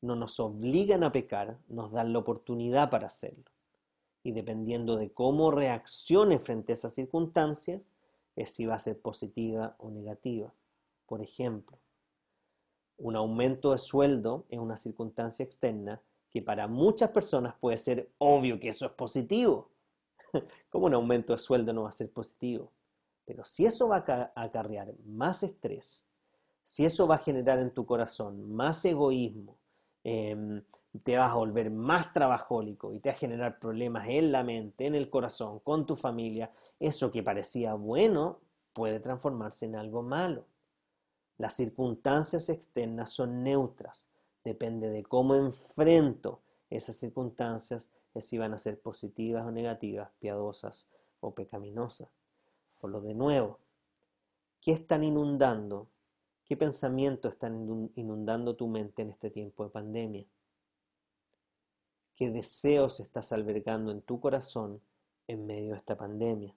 No 0.00 0.16
nos 0.16 0.40
obligan 0.40 1.04
a 1.04 1.12
pecar, 1.12 1.58
nos 1.68 1.92
dan 1.92 2.14
la 2.14 2.20
oportunidad 2.20 2.88
para 2.88 3.08
hacerlo. 3.08 3.44
Y 4.22 4.32
dependiendo 4.32 4.96
de 4.96 5.12
cómo 5.12 5.50
reaccione 5.50 6.38
frente 6.38 6.72
a 6.72 6.76
esa 6.76 6.88
circunstancia, 6.88 7.78
es 8.36 8.52
si 8.52 8.64
va 8.64 8.76
a 8.76 8.80
ser 8.80 8.98
positiva 8.98 9.76
o 9.76 9.90
negativa. 9.90 10.50
Por 11.04 11.20
ejemplo, 11.20 11.76
un 12.98 13.16
aumento 13.16 13.72
de 13.72 13.78
sueldo 13.78 14.46
es 14.48 14.58
una 14.58 14.76
circunstancia 14.76 15.44
externa 15.44 16.00
que 16.30 16.40
para 16.40 16.66
muchas 16.66 17.10
personas 17.10 17.54
puede 17.60 17.76
ser 17.76 18.10
obvio 18.18 18.58
que 18.58 18.68
eso 18.68 18.86
es 18.86 18.92
positivo. 18.92 19.70
¿Cómo 20.70 20.86
un 20.86 20.94
aumento 20.94 21.32
de 21.32 21.38
sueldo 21.38 21.72
no 21.72 21.82
va 21.82 21.90
a 21.90 21.92
ser 21.92 22.10
positivo? 22.10 22.72
Pero 23.24 23.44
si 23.44 23.66
eso 23.66 23.88
va 23.88 24.04
a 24.06 24.32
acarrear 24.34 24.94
más 25.04 25.42
estrés, 25.42 26.06
si 26.64 26.84
eso 26.84 27.06
va 27.06 27.16
a 27.16 27.18
generar 27.18 27.58
en 27.58 27.72
tu 27.72 27.84
corazón 27.84 28.50
más 28.52 28.84
egoísmo, 28.84 29.58
em, 30.04 30.62
te 31.02 31.16
vas 31.16 31.30
a 31.30 31.34
volver 31.34 31.70
más 31.70 32.12
trabajólico 32.12 32.92
y 32.92 33.00
te 33.00 33.10
va 33.10 33.14
a 33.14 33.18
generar 33.18 33.58
problemas 33.58 34.08
en 34.08 34.32
la 34.32 34.42
mente, 34.42 34.86
en 34.86 34.94
el 34.94 35.10
corazón, 35.10 35.60
con 35.60 35.86
tu 35.86 35.96
familia, 35.96 36.50
eso 36.78 37.10
que 37.10 37.22
parecía 37.22 37.74
bueno 37.74 38.40
puede 38.72 39.00
transformarse 39.00 39.66
en 39.66 39.76
algo 39.76 40.02
malo. 40.02 40.46
Las 41.42 41.54
circunstancias 41.54 42.48
externas 42.50 43.10
son 43.10 43.42
neutras, 43.42 44.08
depende 44.44 44.90
de 44.90 45.02
cómo 45.02 45.34
enfrento 45.34 46.40
esas 46.70 46.94
circunstancias, 46.94 47.90
es 48.14 48.26
si 48.26 48.38
van 48.38 48.54
a 48.54 48.60
ser 48.60 48.78
positivas 48.78 49.44
o 49.44 49.50
negativas, 49.50 50.12
piadosas 50.20 50.88
o 51.18 51.34
pecaminosas. 51.34 52.08
Por 52.80 52.90
lo 52.90 53.00
de 53.00 53.14
nuevo, 53.14 53.58
¿qué 54.60 54.70
están 54.70 55.02
inundando? 55.02 55.88
¿Qué 56.44 56.56
pensamientos 56.56 57.32
están 57.32 57.90
inundando 57.96 58.54
tu 58.54 58.68
mente 58.68 59.02
en 59.02 59.10
este 59.10 59.28
tiempo 59.28 59.64
de 59.64 59.70
pandemia? 59.70 60.24
qué 62.14 62.30
deseos 62.30 63.00
estás 63.00 63.32
albergando 63.32 63.90
en 63.90 64.00
tu 64.00 64.20
corazón 64.20 64.80
en 65.26 65.44
medio 65.44 65.72
de 65.72 65.78
esta 65.78 65.96
pandemia 65.96 66.54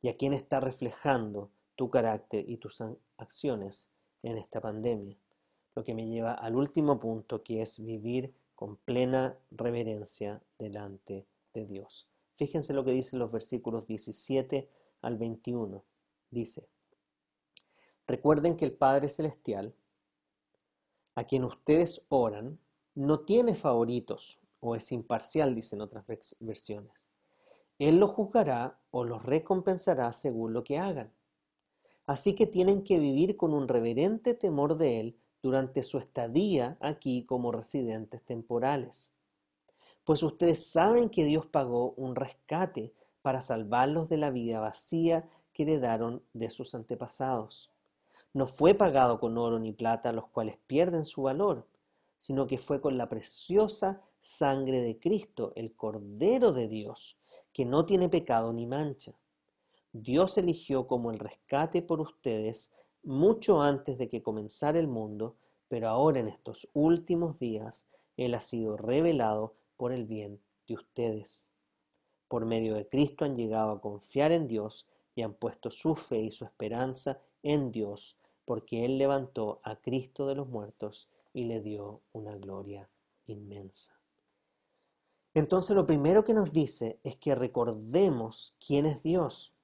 y 0.00 0.08
a 0.08 0.16
quién 0.16 0.32
está 0.32 0.58
reflejando 0.58 1.50
tu 1.76 1.90
carácter 1.90 2.48
y 2.48 2.56
tus 2.56 2.80
acciones 3.16 3.90
en 4.22 4.38
esta 4.38 4.60
pandemia. 4.60 5.16
Lo 5.74 5.84
que 5.84 5.94
me 5.94 6.06
lleva 6.06 6.34
al 6.34 6.56
último 6.56 6.98
punto 6.98 7.42
que 7.42 7.62
es 7.62 7.84
vivir 7.84 8.34
con 8.54 8.76
plena 8.76 9.36
reverencia 9.50 10.42
delante 10.58 11.26
de 11.52 11.66
Dios. 11.66 12.08
Fíjense 12.36 12.72
lo 12.72 12.84
que 12.84 12.92
dicen 12.92 13.18
los 13.18 13.32
versículos 13.32 13.86
17 13.86 14.68
al 15.02 15.16
21. 15.16 15.84
Dice, 16.30 16.68
recuerden 18.06 18.56
que 18.56 18.64
el 18.64 18.72
Padre 18.72 19.08
Celestial, 19.08 19.74
a 21.14 21.24
quien 21.24 21.44
ustedes 21.44 22.04
oran, 22.08 22.58
no 22.94 23.20
tiene 23.20 23.54
favoritos 23.54 24.40
o 24.60 24.74
es 24.74 24.90
imparcial, 24.92 25.54
dicen 25.54 25.80
otras 25.80 26.04
versiones. 26.40 26.92
Él 27.78 27.98
los 27.98 28.10
juzgará 28.10 28.80
o 28.90 29.04
los 29.04 29.22
recompensará 29.22 30.12
según 30.12 30.52
lo 30.52 30.64
que 30.64 30.78
hagan. 30.78 31.12
Así 32.06 32.34
que 32.34 32.46
tienen 32.46 32.82
que 32.82 32.98
vivir 32.98 33.36
con 33.36 33.54
un 33.54 33.68
reverente 33.68 34.34
temor 34.34 34.76
de 34.76 35.00
Él 35.00 35.18
durante 35.42 35.82
su 35.82 35.98
estadía 35.98 36.76
aquí 36.80 37.24
como 37.24 37.52
residentes 37.52 38.22
temporales. 38.22 39.12
Pues 40.04 40.22
ustedes 40.22 40.66
saben 40.66 41.08
que 41.08 41.24
Dios 41.24 41.46
pagó 41.46 41.92
un 41.92 42.14
rescate 42.14 42.92
para 43.22 43.40
salvarlos 43.40 44.08
de 44.08 44.18
la 44.18 44.30
vida 44.30 44.60
vacía 44.60 45.28
que 45.54 45.62
heredaron 45.62 46.22
de 46.34 46.50
sus 46.50 46.74
antepasados. 46.74 47.70
No 48.34 48.46
fue 48.46 48.74
pagado 48.74 49.18
con 49.18 49.38
oro 49.38 49.58
ni 49.58 49.72
plata, 49.72 50.12
los 50.12 50.26
cuales 50.28 50.58
pierden 50.66 51.04
su 51.04 51.22
valor, 51.22 51.66
sino 52.18 52.46
que 52.46 52.58
fue 52.58 52.80
con 52.80 52.98
la 52.98 53.08
preciosa 53.08 54.02
sangre 54.18 54.80
de 54.80 54.98
Cristo, 54.98 55.52
el 55.56 55.74
Cordero 55.74 56.52
de 56.52 56.68
Dios, 56.68 57.18
que 57.52 57.64
no 57.64 57.86
tiene 57.86 58.08
pecado 58.08 58.52
ni 58.52 58.66
mancha. 58.66 59.14
Dios 59.94 60.38
eligió 60.38 60.88
como 60.88 61.12
el 61.12 61.20
rescate 61.20 61.80
por 61.80 62.00
ustedes 62.00 62.72
mucho 63.04 63.62
antes 63.62 63.96
de 63.96 64.08
que 64.08 64.24
comenzara 64.24 64.80
el 64.80 64.88
mundo, 64.88 65.36
pero 65.68 65.88
ahora 65.88 66.18
en 66.18 66.26
estos 66.26 66.68
últimos 66.72 67.38
días 67.38 67.86
Él 68.16 68.34
ha 68.34 68.40
sido 68.40 68.76
revelado 68.76 69.54
por 69.76 69.92
el 69.92 70.04
bien 70.04 70.40
de 70.66 70.74
ustedes. 70.74 71.48
Por 72.26 72.44
medio 72.44 72.74
de 72.74 72.88
Cristo 72.88 73.24
han 73.24 73.36
llegado 73.36 73.70
a 73.70 73.80
confiar 73.80 74.32
en 74.32 74.48
Dios 74.48 74.88
y 75.14 75.22
han 75.22 75.34
puesto 75.34 75.70
su 75.70 75.94
fe 75.94 76.22
y 76.22 76.32
su 76.32 76.44
esperanza 76.44 77.20
en 77.44 77.70
Dios, 77.70 78.18
porque 78.44 78.84
Él 78.84 78.98
levantó 78.98 79.60
a 79.62 79.76
Cristo 79.76 80.26
de 80.26 80.34
los 80.34 80.48
muertos 80.48 81.08
y 81.32 81.44
le 81.44 81.60
dio 81.60 82.00
una 82.12 82.34
gloria 82.34 82.90
inmensa. 83.26 84.00
Entonces 85.34 85.76
lo 85.76 85.86
primero 85.86 86.24
que 86.24 86.34
nos 86.34 86.52
dice 86.52 86.98
es 87.04 87.14
que 87.14 87.36
recordemos 87.36 88.56
quién 88.58 88.86
es 88.86 89.04
Dios, 89.04 89.54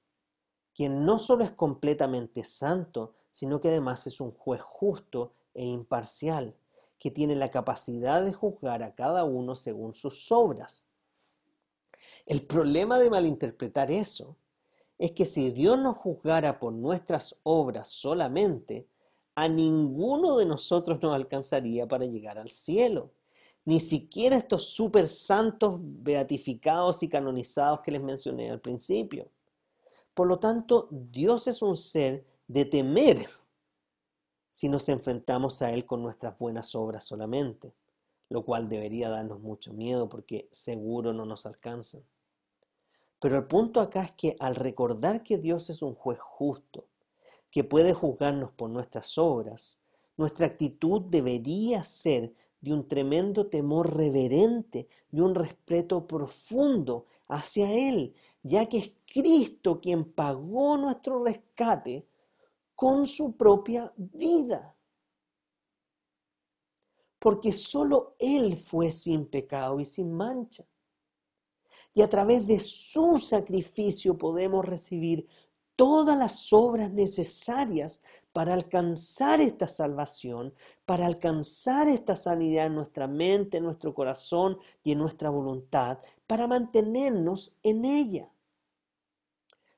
quien 0.73 1.05
no 1.05 1.19
solo 1.19 1.43
es 1.43 1.51
completamente 1.51 2.43
santo, 2.43 3.13
sino 3.31 3.59
que 3.59 3.69
además 3.69 4.07
es 4.07 4.21
un 4.21 4.31
juez 4.31 4.61
justo 4.61 5.33
e 5.53 5.65
imparcial, 5.65 6.55
que 6.97 7.11
tiene 7.11 7.35
la 7.35 7.51
capacidad 7.51 8.23
de 8.23 8.33
juzgar 8.33 8.83
a 8.83 8.93
cada 8.93 9.23
uno 9.23 9.55
según 9.55 9.93
sus 9.93 10.31
obras. 10.31 10.87
El 12.25 12.45
problema 12.45 12.99
de 12.99 13.09
malinterpretar 13.09 13.91
eso 13.91 14.37
es 14.97 15.11
que 15.11 15.25
si 15.25 15.51
Dios 15.51 15.79
nos 15.79 15.97
juzgara 15.97 16.59
por 16.59 16.73
nuestras 16.73 17.39
obras 17.43 17.87
solamente, 17.89 18.87
a 19.33 19.47
ninguno 19.47 20.37
de 20.37 20.45
nosotros 20.45 21.01
nos 21.01 21.15
alcanzaría 21.15 21.87
para 21.87 22.05
llegar 22.05 22.37
al 22.37 22.49
cielo 22.49 23.11
ni 23.65 23.79
siquiera 23.79 24.37
estos 24.37 24.69
super 24.69 25.07
santos 25.07 25.75
beatificados 25.79 27.03
y 27.03 27.09
canonizados 27.09 27.81
que 27.81 27.91
les 27.91 28.01
mencioné 28.01 28.49
al 28.49 28.59
principio. 28.59 29.29
Por 30.13 30.27
lo 30.27 30.39
tanto, 30.39 30.87
Dios 30.91 31.47
es 31.47 31.61
un 31.61 31.77
ser 31.77 32.25
de 32.47 32.65
temer 32.65 33.27
si 34.49 34.67
nos 34.67 34.89
enfrentamos 34.89 35.61
a 35.61 35.71
Él 35.71 35.85
con 35.85 36.03
nuestras 36.03 36.37
buenas 36.37 36.75
obras 36.75 37.05
solamente, 37.05 37.73
lo 38.29 38.43
cual 38.43 38.67
debería 38.67 39.09
darnos 39.09 39.39
mucho 39.39 39.73
miedo 39.73 40.09
porque 40.09 40.49
seguro 40.51 41.13
no 41.13 41.25
nos 41.25 41.45
alcanzan. 41.45 42.03
Pero 43.19 43.37
el 43.37 43.45
punto 43.45 43.79
acá 43.79 44.03
es 44.03 44.11
que 44.11 44.35
al 44.39 44.55
recordar 44.55 45.23
que 45.23 45.37
Dios 45.37 45.69
es 45.69 45.81
un 45.81 45.95
juez 45.95 46.19
justo, 46.19 46.87
que 47.49 47.63
puede 47.63 47.93
juzgarnos 47.93 48.51
por 48.51 48.69
nuestras 48.69 49.17
obras, 49.17 49.81
nuestra 50.17 50.47
actitud 50.47 51.01
debería 51.01 51.83
ser 51.83 52.33
de 52.59 52.73
un 52.73 52.87
tremendo 52.87 53.47
temor 53.47 53.95
reverente 53.95 54.87
y 55.11 55.19
un 55.19 55.35
respeto 55.35 56.07
profundo 56.07 57.05
hacia 57.31 57.71
Él, 57.71 58.13
ya 58.43 58.67
que 58.67 58.77
es 58.77 58.91
Cristo 59.05 59.79
quien 59.79 60.11
pagó 60.11 60.77
nuestro 60.77 61.23
rescate 61.23 62.05
con 62.75 63.07
su 63.07 63.37
propia 63.37 63.91
vida. 63.95 64.75
Porque 67.19 67.53
solo 67.53 68.15
Él 68.19 68.57
fue 68.57 68.91
sin 68.91 69.27
pecado 69.27 69.79
y 69.79 69.85
sin 69.85 70.11
mancha. 70.11 70.65
Y 71.93 72.01
a 72.01 72.09
través 72.09 72.45
de 72.47 72.59
su 72.59 73.17
sacrificio 73.17 74.17
podemos 74.17 74.65
recibir 74.65 75.27
todas 75.75 76.17
las 76.17 76.51
obras 76.51 76.91
necesarias 76.91 78.03
para 78.33 78.53
alcanzar 78.53 79.41
esta 79.41 79.67
salvación, 79.67 80.53
para 80.85 81.05
alcanzar 81.05 81.87
esta 81.87 82.15
sanidad 82.15 82.67
en 82.67 82.75
nuestra 82.75 83.07
mente, 83.07 83.57
en 83.57 83.63
nuestro 83.63 83.93
corazón 83.93 84.57
y 84.83 84.93
en 84.93 84.99
nuestra 84.99 85.29
voluntad, 85.29 85.99
para 86.31 86.47
mantenernos 86.47 87.57
en 87.61 87.83
ella. 87.83 88.31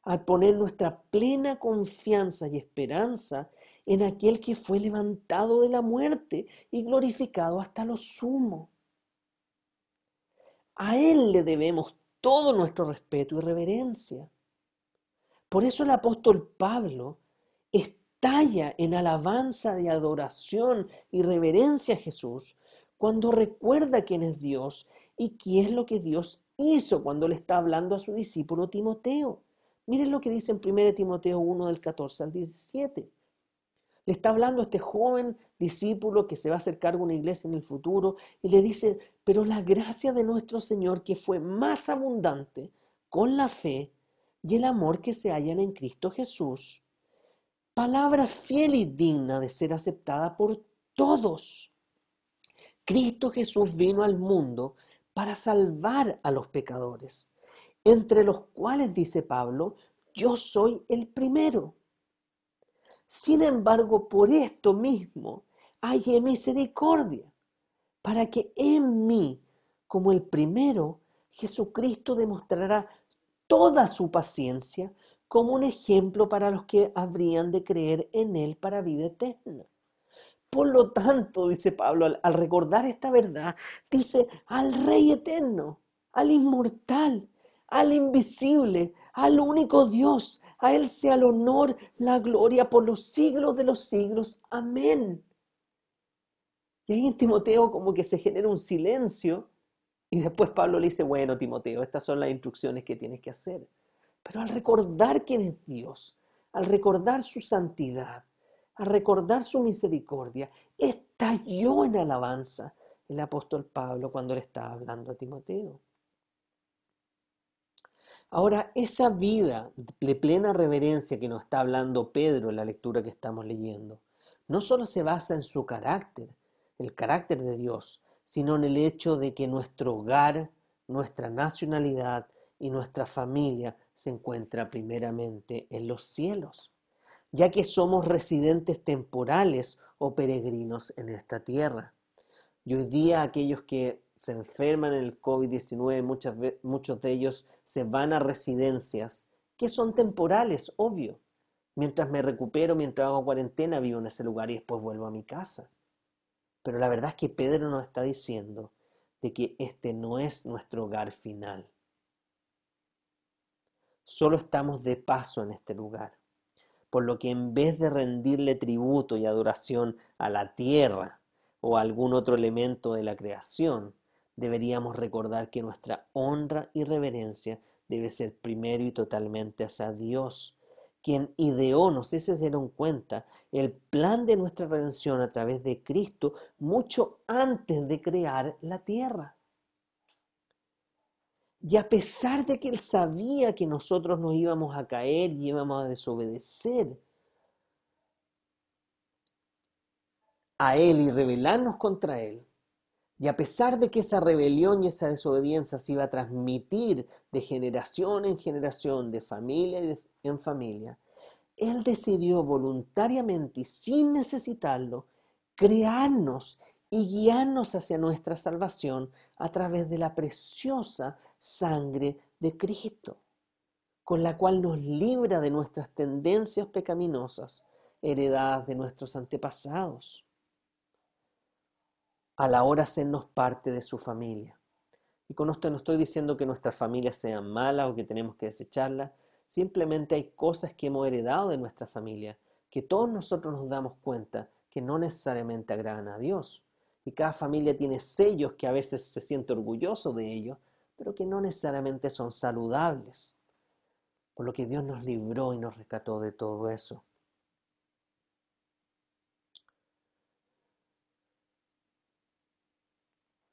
Al 0.03 0.23
poner 0.23 0.53
nuestra 0.53 1.01
plena 1.01 1.57
confianza 1.57 2.47
y 2.47 2.57
esperanza 2.57 3.49
en 3.87 4.03
aquel 4.03 4.39
que 4.39 4.55
fue 4.55 4.79
levantado 4.79 5.61
de 5.61 5.69
la 5.69 5.81
muerte 5.81 6.45
y 6.69 6.83
glorificado 6.83 7.59
hasta 7.59 7.85
lo 7.85 7.97
sumo. 7.97 8.69
A 10.75 10.95
Él 10.95 11.31
le 11.31 11.41
debemos 11.41 11.97
todo 12.21 12.53
nuestro 12.53 12.85
respeto 12.85 13.39
y 13.39 13.41
reverencia. 13.41 14.29
Por 15.49 15.63
eso 15.63 15.81
el 15.81 15.89
apóstol 15.89 16.53
Pablo 16.55 17.17
estalla 17.71 18.75
en 18.77 18.93
alabanza 18.93 19.73
de 19.73 19.89
adoración 19.89 20.87
y 21.09 21.23
reverencia 21.23 21.95
a 21.95 21.97
Jesús 21.97 22.57
cuando 23.03 23.33
recuerda 23.33 24.05
quién 24.05 24.23
es 24.23 24.39
Dios 24.39 24.87
y 25.17 25.31
qué 25.31 25.59
es 25.59 25.73
lo 25.73 25.85
que 25.85 25.99
Dios 25.99 26.45
hizo 26.55 27.03
cuando 27.03 27.27
le 27.27 27.35
está 27.35 27.57
hablando 27.57 27.95
a 27.95 27.99
su 27.99 28.13
discípulo 28.13 28.69
Timoteo. 28.69 29.41
Miren 29.87 30.09
lo 30.09 30.21
que 30.21 30.29
dice 30.29 30.53
en 30.53 30.61
1 30.63 30.93
Timoteo 30.93 31.37
1 31.37 31.67
del 31.67 31.81
14 31.81 32.23
al 32.23 32.31
17. 32.31 33.11
Le 34.05 34.13
está 34.13 34.29
hablando 34.29 34.61
a 34.61 34.63
este 34.63 34.79
joven 34.79 35.37
discípulo 35.59 36.27
que 36.27 36.37
se 36.37 36.47
va 36.47 36.55
a 36.55 36.59
hacer 36.59 36.79
cargo 36.79 36.99
de 36.99 37.03
una 37.03 37.13
iglesia 37.15 37.49
en 37.49 37.55
el 37.55 37.61
futuro 37.61 38.15
y 38.41 38.47
le 38.47 38.61
dice, 38.61 38.97
pero 39.25 39.43
la 39.43 39.61
gracia 39.61 40.13
de 40.13 40.23
nuestro 40.23 40.61
Señor 40.61 41.03
que 41.03 41.17
fue 41.17 41.41
más 41.41 41.89
abundante 41.89 42.71
con 43.09 43.35
la 43.35 43.49
fe 43.49 43.91
y 44.43 44.55
el 44.55 44.63
amor 44.63 45.01
que 45.01 45.13
se 45.13 45.29
hallan 45.29 45.59
en 45.59 45.73
Cristo 45.73 46.09
Jesús. 46.09 46.81
Palabra 47.73 48.27
fiel 48.27 48.75
y 48.75 48.85
digna 48.85 49.41
de 49.41 49.49
ser 49.49 49.73
aceptada 49.73 50.37
por 50.37 50.63
todos. 50.93 51.72
Cristo 52.85 53.31
Jesús 53.31 53.75
vino 53.75 54.03
al 54.03 54.17
mundo 54.17 54.75
para 55.13 55.35
salvar 55.35 56.19
a 56.23 56.31
los 56.31 56.47
pecadores, 56.47 57.29
entre 57.83 58.23
los 58.23 58.45
cuales, 58.53 58.93
dice 58.93 59.23
Pablo, 59.23 59.75
yo 60.13 60.35
soy 60.35 60.83
el 60.87 61.07
primero. 61.07 61.75
Sin 63.07 63.41
embargo, 63.41 64.07
por 64.09 64.31
esto 64.31 64.73
mismo 64.73 65.43
hay 65.81 66.19
misericordia, 66.21 67.31
para 68.01 68.29
que 68.29 68.51
en 68.55 69.05
mí, 69.05 69.41
como 69.87 70.11
el 70.11 70.21
primero, 70.21 70.99
Jesucristo 71.31 72.15
demostrará 72.15 72.87
toda 73.47 73.87
su 73.87 74.11
paciencia 74.11 74.93
como 75.27 75.53
un 75.53 75.63
ejemplo 75.63 76.29
para 76.29 76.51
los 76.51 76.65
que 76.65 76.91
habrían 76.95 77.51
de 77.51 77.63
creer 77.63 78.09
en 78.13 78.35
Él 78.35 78.55
para 78.55 78.81
vida 78.81 79.05
eterna. 79.05 79.65
Por 80.53 80.67
lo 80.67 80.91
tanto, 80.91 81.47
dice 81.47 81.71
Pablo, 81.71 82.05
al, 82.21 82.33
recordar 82.35 82.85
esta 82.85 83.09
verdad, 83.09 83.55
dice 83.89 84.27
al 84.45 84.85
Rey 84.85 85.11
eterno, 85.11 85.79
al 86.11 86.29
inmortal, 86.29 87.27
al 87.69 87.91
invisible, 87.91 88.93
al 89.13 89.39
único 89.39 89.87
Dios, 89.87 90.43
a 90.59 90.75
Él 90.75 90.87
sea 90.87 91.15
el 91.15 91.23
honor, 91.23 91.75
la 91.97 92.19
gloria 92.19 92.69
por 92.69 92.85
los 92.85 93.03
siglos 93.03 93.57
de 93.57 93.63
los 93.63 93.79
siglos. 93.85 94.43
Amén. 94.51 95.23
Y 96.85 96.93
ahí 96.93 97.07
en 97.07 97.17
Timoteo 97.17 97.71
como 97.71 97.91
que 97.91 98.03
se 98.03 98.19
genera 98.19 98.47
un 98.47 98.59
silencio 98.59 99.49
y 100.11 100.19
después 100.19 100.51
Pablo 100.51 100.79
le 100.79 100.89
dice, 100.89 101.01
bueno, 101.01 101.35
Timoteo, 101.35 101.81
estas 101.81 102.03
son 102.03 102.19
las 102.19 102.29
instrucciones 102.29 102.83
que 102.83 102.95
tienes 102.95 103.21
que 103.21 103.31
hacer. 103.31 103.67
Pero 104.21 104.41
al 104.41 104.49
recordar 104.49 105.25
quién 105.25 105.41
es 105.41 105.65
Dios, 105.65 106.15
al 106.51 106.65
recordar 106.65 107.23
su 107.23 107.41
santidad, 107.41 108.23
al 108.75 108.85
recordar 108.87 109.43
su 109.43 109.63
misericordia, 109.63 110.49
estalló 110.77 111.85
en 111.85 111.97
alabanza 111.97 112.73
el 113.07 113.19
apóstol 113.19 113.65
Pablo 113.65 114.11
cuando 114.11 114.33
le 114.33 114.41
estaba 114.41 114.73
hablando 114.73 115.11
a 115.11 115.15
Timoteo. 115.15 115.79
Ahora, 118.31 118.71
esa 118.73 119.09
vida 119.09 119.71
de 119.75 120.15
plena 120.15 120.53
reverencia 120.53 121.19
que 121.19 121.29
nos 121.29 121.43
está 121.43 121.59
hablando 121.59 122.11
Pedro 122.11 122.49
en 122.49 122.55
la 122.55 122.65
lectura 122.65 123.03
que 123.03 123.09
estamos 123.09 123.45
leyendo, 123.45 124.01
no 124.47 124.59
solo 124.59 124.87
se 124.87 125.03
basa 125.03 125.35
en 125.35 125.43
su 125.43 125.67
carácter, 125.67 126.29
el 126.79 126.95
carácter 126.95 127.43
de 127.43 127.55
Dios, 127.55 128.01
sino 128.23 128.55
en 128.55 128.63
el 128.63 128.77
hecho 128.77 129.17
de 129.17 129.35
que 129.35 129.47
nuestro 129.47 129.95
hogar, 129.95 130.49
nuestra 130.87 131.29
nacionalidad 131.29 132.27
y 132.57 132.71
nuestra 132.71 133.05
familia 133.05 133.77
se 133.93 134.09
encuentra 134.09 134.67
primeramente 134.67 135.67
en 135.69 135.87
los 135.87 136.05
cielos, 136.05 136.72
ya 137.33 137.49
que 137.49 137.65
somos 137.65 138.07
residentes 138.07 138.81
temporales 138.81 139.79
o 139.97 140.15
peregrinos 140.15 140.93
en 140.95 141.09
esta 141.09 141.41
tierra. 141.41 141.93
Y 142.63 142.75
hoy 142.75 142.85
día 142.85 143.23
aquellos 143.23 143.63
que 143.63 144.01
se 144.15 144.31
enferman 144.31 144.93
en 144.93 145.03
el 145.03 145.19
COVID-19, 145.19 146.57
muchos 146.61 147.01
de 147.01 147.11
ellos 147.11 147.45
se 147.63 147.83
van 147.83 148.13
a 148.13 148.19
residencias 148.19 149.27
que 149.57 149.67
son 149.67 149.93
temporales, 149.95 150.71
obvio. 150.77 151.19
Mientras 151.75 152.09
me 152.09 152.21
recupero, 152.21 152.75
mientras 152.75 153.07
hago 153.07 153.25
cuarentena, 153.25 153.79
vivo 153.79 153.99
en 153.99 154.07
ese 154.07 154.23
lugar 154.23 154.51
y 154.51 154.55
después 154.55 154.81
vuelvo 154.81 155.07
a 155.07 155.11
mi 155.11 155.23
casa. 155.23 155.69
Pero 156.61 156.77
la 156.77 156.87
verdad 156.87 157.09
es 157.09 157.15
que 157.15 157.29
Pedro 157.29 157.69
nos 157.69 157.83
está 157.83 158.03
diciendo 158.03 158.71
de 159.21 159.33
que 159.33 159.55
este 159.57 159.93
no 159.93 160.19
es 160.19 160.45
nuestro 160.45 160.85
hogar 160.85 161.11
final. 161.11 161.67
Solo 164.03 164.37
estamos 164.37 164.83
de 164.83 164.97
paso 164.97 165.41
en 165.41 165.51
este 165.51 165.73
lugar, 165.73 166.13
por 166.93 167.05
lo 167.05 167.17
que 167.17 167.31
en 167.31 167.55
vez 167.55 167.79
de 167.79 167.89
rendirle 167.89 168.53
tributo 168.53 169.17
y 169.17 169.25
adoración 169.25 169.97
a 170.19 170.29
la 170.29 170.53
tierra 170.53 171.21
o 171.59 171.79
algún 171.79 172.13
otro 172.13 172.35
elemento 172.35 172.93
de 172.93 173.01
la 173.01 173.15
creación, 173.15 173.95
deberíamos 174.35 174.95
recordar 174.95 175.49
que 175.49 175.63
nuestra 175.63 176.05
honra 176.13 176.69
y 176.71 176.83
reverencia 176.83 177.59
debe 177.87 178.11
ser 178.11 178.37
primero 178.37 178.83
y 178.83 178.91
totalmente 178.91 179.63
hacia 179.63 179.91
Dios, 179.91 180.55
quien 181.01 181.33
ideó, 181.35 181.89
no 181.89 182.03
sé 182.03 182.19
si 182.19 182.27
se 182.27 182.37
dieron 182.37 182.69
cuenta, 182.69 183.25
el 183.51 183.71
plan 183.71 184.27
de 184.27 184.37
nuestra 184.37 184.67
redención 184.67 185.19
a 185.21 185.31
través 185.31 185.63
de 185.63 185.81
Cristo 185.81 186.35
mucho 186.59 187.21
antes 187.25 187.87
de 187.87 188.03
crear 188.03 188.55
la 188.61 188.83
tierra. 188.83 189.35
Y 191.65 191.77
a 191.77 191.87
pesar 191.87 192.45
de 192.45 192.59
que 192.59 192.67
Él 192.67 192.77
sabía 192.77 193.55
que 193.55 193.65
nosotros 193.65 194.19
nos 194.19 194.35
íbamos 194.35 194.75
a 194.75 194.85
caer 194.85 195.31
y 195.31 195.47
íbamos 195.47 195.83
a 195.83 195.87
desobedecer 195.87 196.99
a 200.57 200.75
Él 200.75 200.99
y 200.99 201.09
rebelarnos 201.09 201.77
contra 201.77 202.19
Él, 202.19 202.45
y 203.17 203.29
a 203.29 203.37
pesar 203.37 203.79
de 203.79 203.89
que 203.89 204.01
esa 204.01 204.19
rebelión 204.19 204.83
y 204.83 204.87
esa 204.87 205.07
desobediencia 205.07 205.79
se 205.79 205.93
iba 205.93 206.03
a 206.03 206.09
transmitir 206.09 207.07
de 207.31 207.39
generación 207.39 208.25
en 208.25 208.37
generación, 208.37 209.11
de 209.11 209.21
familia 209.21 209.97
en 210.23 210.39
familia, 210.39 210.99
Él 211.55 211.83
decidió 211.83 212.43
voluntariamente 212.43 213.61
y 213.61 213.65
sin 213.65 214.11
necesitarlo 214.11 215.07
crearnos 215.55 216.59
y 216.89 217.07
guiarnos 217.07 217.73
hacia 217.75 217.97
nuestra 217.97 218.35
salvación 218.35 219.09
a 219.43 219.51
través 219.51 219.89
de 219.89 219.97
la 219.97 220.15
preciosa 220.15 221.19
sangre 221.37 222.17
de 222.39 222.55
Cristo, 222.55 223.17
con 224.05 224.23
la 224.23 224.37
cual 224.37 224.61
nos 224.61 224.77
libra 224.77 225.41
de 225.41 225.51
nuestras 225.51 225.89
tendencias 225.89 226.67
pecaminosas 226.67 227.65
heredadas 228.01 228.65
de 228.67 228.75
nuestros 228.75 229.17
antepasados 229.17 230.25
a 232.37 232.47
la 232.47 232.63
hora 232.63 232.83
hacernos 232.83 233.25
parte 233.25 233.69
de 233.69 233.81
su 233.81 233.97
familia. 233.97 234.57
Y 235.27 235.33
con 235.33 235.49
esto 235.49 235.69
no 235.69 235.75
estoy 235.75 235.97
diciendo 235.97 236.37
que 236.37 236.45
nuestras 236.45 236.77
familias 236.77 237.17
sean 237.17 237.51
malas 237.51 237.89
o 237.89 237.95
que 237.95 238.05
tenemos 238.05 238.37
que 238.37 238.45
desecharlas, 238.45 239.11
simplemente 239.45 240.15
hay 240.15 240.31
cosas 240.37 240.73
que 240.73 240.87
hemos 240.87 241.05
heredado 241.05 241.49
de 241.49 241.57
nuestra 241.57 241.85
familia, 241.85 242.37
que 242.69 242.81
todos 242.81 243.09
nosotros 243.09 243.53
nos 243.53 243.67
damos 243.67 243.95
cuenta 244.01 244.49
que 244.69 244.79
no 244.79 244.97
necesariamente 244.97 245.73
agradan 245.73 246.07
a 246.07 246.17
Dios. 246.17 246.65
Y 247.05 247.11
cada 247.11 247.33
familia 247.33 247.75
tiene 247.75 247.99
sellos 247.99 248.53
que 248.53 248.67
a 248.67 248.71
veces 248.71 249.05
se 249.05 249.21
siente 249.21 249.53
orgulloso 249.53 250.13
de 250.13 250.31
ellos, 250.31 250.57
pero 250.95 251.13
que 251.13 251.25
no 251.25 251.41
necesariamente 251.41 252.09
son 252.09 252.31
saludables. 252.31 253.35
Por 254.33 254.45
lo 254.45 254.53
que 254.53 254.65
Dios 254.65 254.83
nos 254.83 255.03
libró 255.03 255.53
y 255.53 255.59
nos 255.59 255.75
rescató 255.75 256.19
de 256.19 256.31
todo 256.31 256.69
eso. 256.69 257.03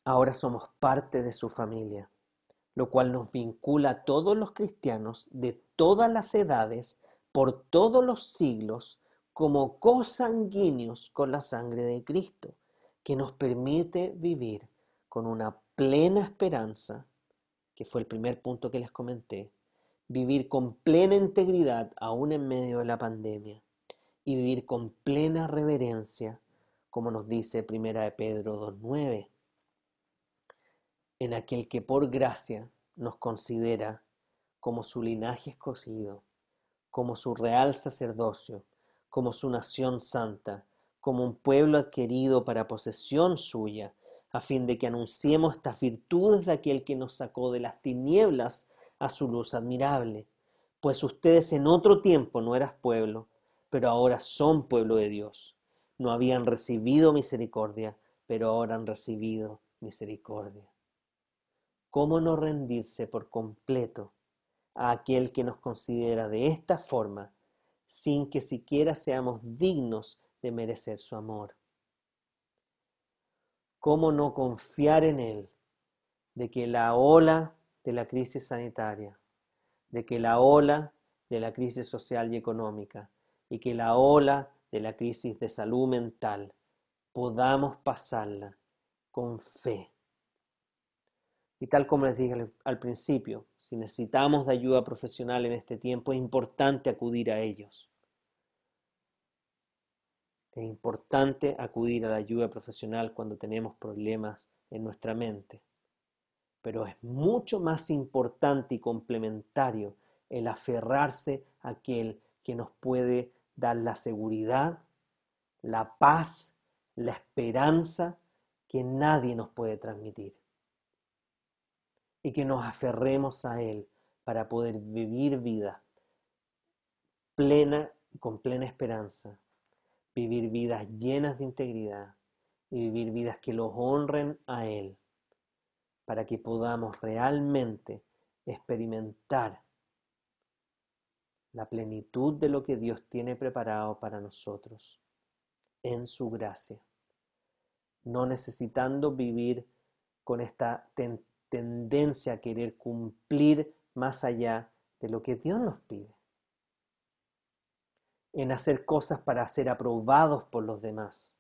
Ahora 0.05 0.33
somos 0.33 0.69
parte 0.79 1.23
de 1.23 1.33
su 1.33 1.49
familia, 1.49 2.11
lo 2.75 2.91
cual 2.91 3.13
nos 3.13 3.31
vincula 3.31 3.91
a 3.91 4.05
todos 4.05 4.37
los 4.37 4.53
cristianos 4.53 5.29
de 5.33 5.63
todas 5.77 6.11
las 6.11 6.35
edades, 6.35 7.01
por 7.33 7.63
todos 7.65 8.05
los 8.05 8.27
siglos, 8.27 9.01
como 9.33 9.79
cosanguíneos 9.79 11.11
con 11.11 11.31
la 11.31 11.41
sangre 11.41 11.83
de 11.83 12.03
Cristo, 12.03 12.55
que 13.03 13.17
nos 13.17 13.33
permite 13.33 14.13
vivir 14.17 14.69
con 15.09 15.27
una 15.27 15.57
plena 15.75 16.23
esperanza, 16.23 17.07
que 17.75 17.85
fue 17.85 18.03
el 18.03 18.07
primer 18.07 18.41
punto 18.41 18.71
que 18.71 18.79
les 18.79 18.91
comenté, 18.91 19.51
vivir 20.09 20.49
con 20.49 20.75
plena 20.75 21.15
integridad 21.15 21.93
aún 21.97 22.33
en 22.33 22.47
medio 22.47 22.81
de 22.81 22.85
la 22.85 22.99
pandemia 22.99 23.63
y 24.25 24.37
vivir 24.37 24.67
con 24.67 24.91
plena 24.91 25.47
reverencia, 25.47 26.41
como 26.91 27.11
nos 27.11 27.29
dice 27.29 27.63
Primera 27.63 28.05
de 28.05 28.11
Pedro 28.11 28.73
2.9, 28.73 29.29
en 31.21 31.35
aquel 31.35 31.69
que 31.69 31.81
por 31.81 32.11
gracia 32.11 32.71
nos 32.97 33.17
considera 33.17 34.03
como 34.59 34.83
su 34.83 35.03
linaje 35.03 35.51
escogido, 35.51 36.23
como 36.91 37.17
su 37.17 37.35
real 37.35 37.75
sacerdocio, 37.75 38.65
como 39.09 39.33
su 39.33 39.49
nación 39.49 40.01
santa, 40.01 40.67
como 41.01 41.25
un 41.25 41.35
pueblo 41.35 41.79
adquirido 41.79 42.45
para 42.45 42.69
posesión 42.69 43.39
suya, 43.39 43.95
a 44.31 44.41
fin 44.41 44.67
de 44.67 44.79
que 44.79 44.87
anunciemos 44.87 45.57
estas 45.57 45.81
virtudes 45.81 46.47
de 46.47 46.53
aquel 46.53 46.85
que 46.85 46.97
nos 46.97 47.15
sacó 47.15 47.51
de 47.51 47.61
las 47.61 47.81
tinieblas 47.83 48.69
a 48.99 49.09
su 49.09 49.29
luz 49.29 49.55
admirable. 49.55 50.27
Pues 50.81 51.03
ustedes 51.03 51.53
en 51.53 51.67
otro 51.67 52.01
tiempo 52.01 52.41
no 52.41 52.55
eras 52.55 52.73
pueblo, 52.81 53.29
pero 53.71 53.89
ahora 53.89 54.21
son 54.21 54.69
pueblo 54.69 54.97
de 54.97 55.09
Dios. 55.09 55.57
No 55.99 56.11
habían 56.11 56.47
recibido 56.47 57.13
misericordia, 57.13 57.97
pero 58.27 58.51
ahora 58.51 58.77
han 58.77 58.87
recibido 58.87 59.61
misericordia. 59.81 60.71
¿Cómo 61.91 62.21
no 62.21 62.37
rendirse 62.37 63.07
por 63.07 63.29
completo 63.29 64.13
a 64.75 64.93
aquel 64.93 65.33
que 65.33 65.45
nos 65.45 65.57
considera 65.57 66.29
de 66.29 66.47
esta 66.47 66.79
forma, 66.79 67.33
sin 67.87 68.31
que 68.31 68.41
siquiera 68.41 68.95
seamos 68.95 69.41
dignos 69.59 70.21
de 70.43 70.53
merecer 70.53 70.99
su 70.99 71.17
amor? 71.17 71.57
¿Cómo 73.79 74.13
no 74.13 74.35
confiar 74.35 75.05
en 75.05 75.21
Él 75.21 75.51
de 76.35 76.51
que 76.51 76.67
la 76.67 76.95
ola 76.95 77.55
de 77.85 77.93
la 77.93 78.07
crisis 78.07 78.47
sanitaria, 78.47 79.19
de 79.89 80.05
que 80.05 80.19
la 80.19 80.41
ola 80.41 80.93
de 81.29 81.41
la 81.41 81.53
crisis 81.53 81.89
social 81.89 82.33
y 82.33 82.37
económica 82.37 83.11
y 83.49 83.59
que 83.59 83.75
la 83.75 83.97
ola 83.97 84.55
de 84.71 84.81
la 84.81 84.97
crisis 84.97 85.39
de 85.39 85.49
salud 85.49 85.89
mental 85.89 86.53
podamos 87.13 87.77
pasarla 87.79 88.57
con 89.11 89.41
fe? 89.41 89.93
Y 91.59 91.67
tal 91.67 91.87
como 91.87 92.07
les 92.07 92.17
dije 92.17 92.51
al 92.65 92.79
principio, 92.79 93.47
si 93.59 93.77
necesitamos 93.77 94.47
de 94.47 94.55
ayuda 94.55 94.83
profesional 94.83 95.45
en 95.45 95.53
este 95.53 95.77
tiempo, 95.77 96.13
es 96.13 96.19
importante 96.19 96.89
acudir 96.89 97.31
a 97.31 97.41
ellos. 97.41 97.90
Es 100.53 100.65
importante 100.65 101.57
acudir 101.59 102.05
a 102.07 102.11
la 102.11 102.17
ayuda 102.17 102.51
profesional 102.51 103.13
cuando 103.15 103.37
tenemos 103.37 103.77
problemas 103.77 104.49
en 104.71 104.85
nuestra 104.85 105.15
mente. 105.15 105.63
Pero 106.63 106.87
es 106.87 106.97
mucho 107.03 107.61
más 107.61 107.91
importante 107.91 108.75
y 108.75 108.79
complementario 108.81 109.97
el 110.29 110.47
aferrarse 110.49 111.45
a 111.63 111.71
aquel 111.71 112.21
que 112.43 112.55
nos 112.55 112.71
puede 112.71 113.33
dar 113.57 113.77
la 113.77 113.95
seguridad, 113.95 114.81
la 115.63 115.97
paz, 115.99 116.55
la 116.97 117.13
esperanza 117.13 118.19
que 118.69 118.85
nadie 118.85 119.35
nos 119.35 119.49
puede 119.49 119.77
transmitir. 119.77 120.37
Y 122.23 122.33
que 122.33 122.45
nos 122.45 122.65
aferremos 122.65 123.45
a 123.45 123.63
Él 123.63 123.89
para 124.25 124.49
poder 124.49 124.79
vivir 124.79 125.39
vida 125.39 125.83
plena, 127.35 127.91
con 128.19 128.39
plena 128.39 128.67
esperanza, 128.67 129.39
vivir 130.15 130.51
vidas 130.51 130.89
llenas 130.89 131.39
de 131.39 131.45
integridad 131.45 132.17
y 132.71 132.79
vivir 132.79 133.13
vidas 133.13 133.39
que 133.39 133.53
los 133.53 133.73
honren 133.75 134.39
a 134.47 134.67
Él, 134.67 134.99
para 136.05 136.27
que 136.27 136.39
podamos 136.39 137.01
realmente 137.01 138.05
experimentar 138.47 139.63
la 141.53 141.69
plenitud 141.69 142.35
de 142.35 142.49
lo 142.49 142.63
que 142.63 142.77
Dios 142.77 143.05
tiene 143.09 143.37
preparado 143.37 143.99
para 143.99 144.21
nosotros 144.21 145.01
en 145.83 146.07
su 146.07 146.31
gracia, 146.31 146.81
no 148.05 148.27
necesitando 148.27 149.15
vivir 149.15 149.67
con 150.23 150.41
esta 150.41 150.91
tendencia 151.49 152.35
a 152.35 152.41
querer 152.41 152.77
cumplir 152.77 153.75
más 153.95 154.23
allá 154.23 154.71
de 155.01 155.09
lo 155.09 155.23
que 155.23 155.37
Dios 155.37 155.61
nos 155.61 155.81
pide 155.81 156.20
en 158.33 158.53
hacer 158.53 158.85
cosas 158.85 159.21
para 159.21 159.47
ser 159.49 159.69
aprobados 159.69 160.45
por 160.45 160.65
los 160.65 160.81
demás. 160.81 161.37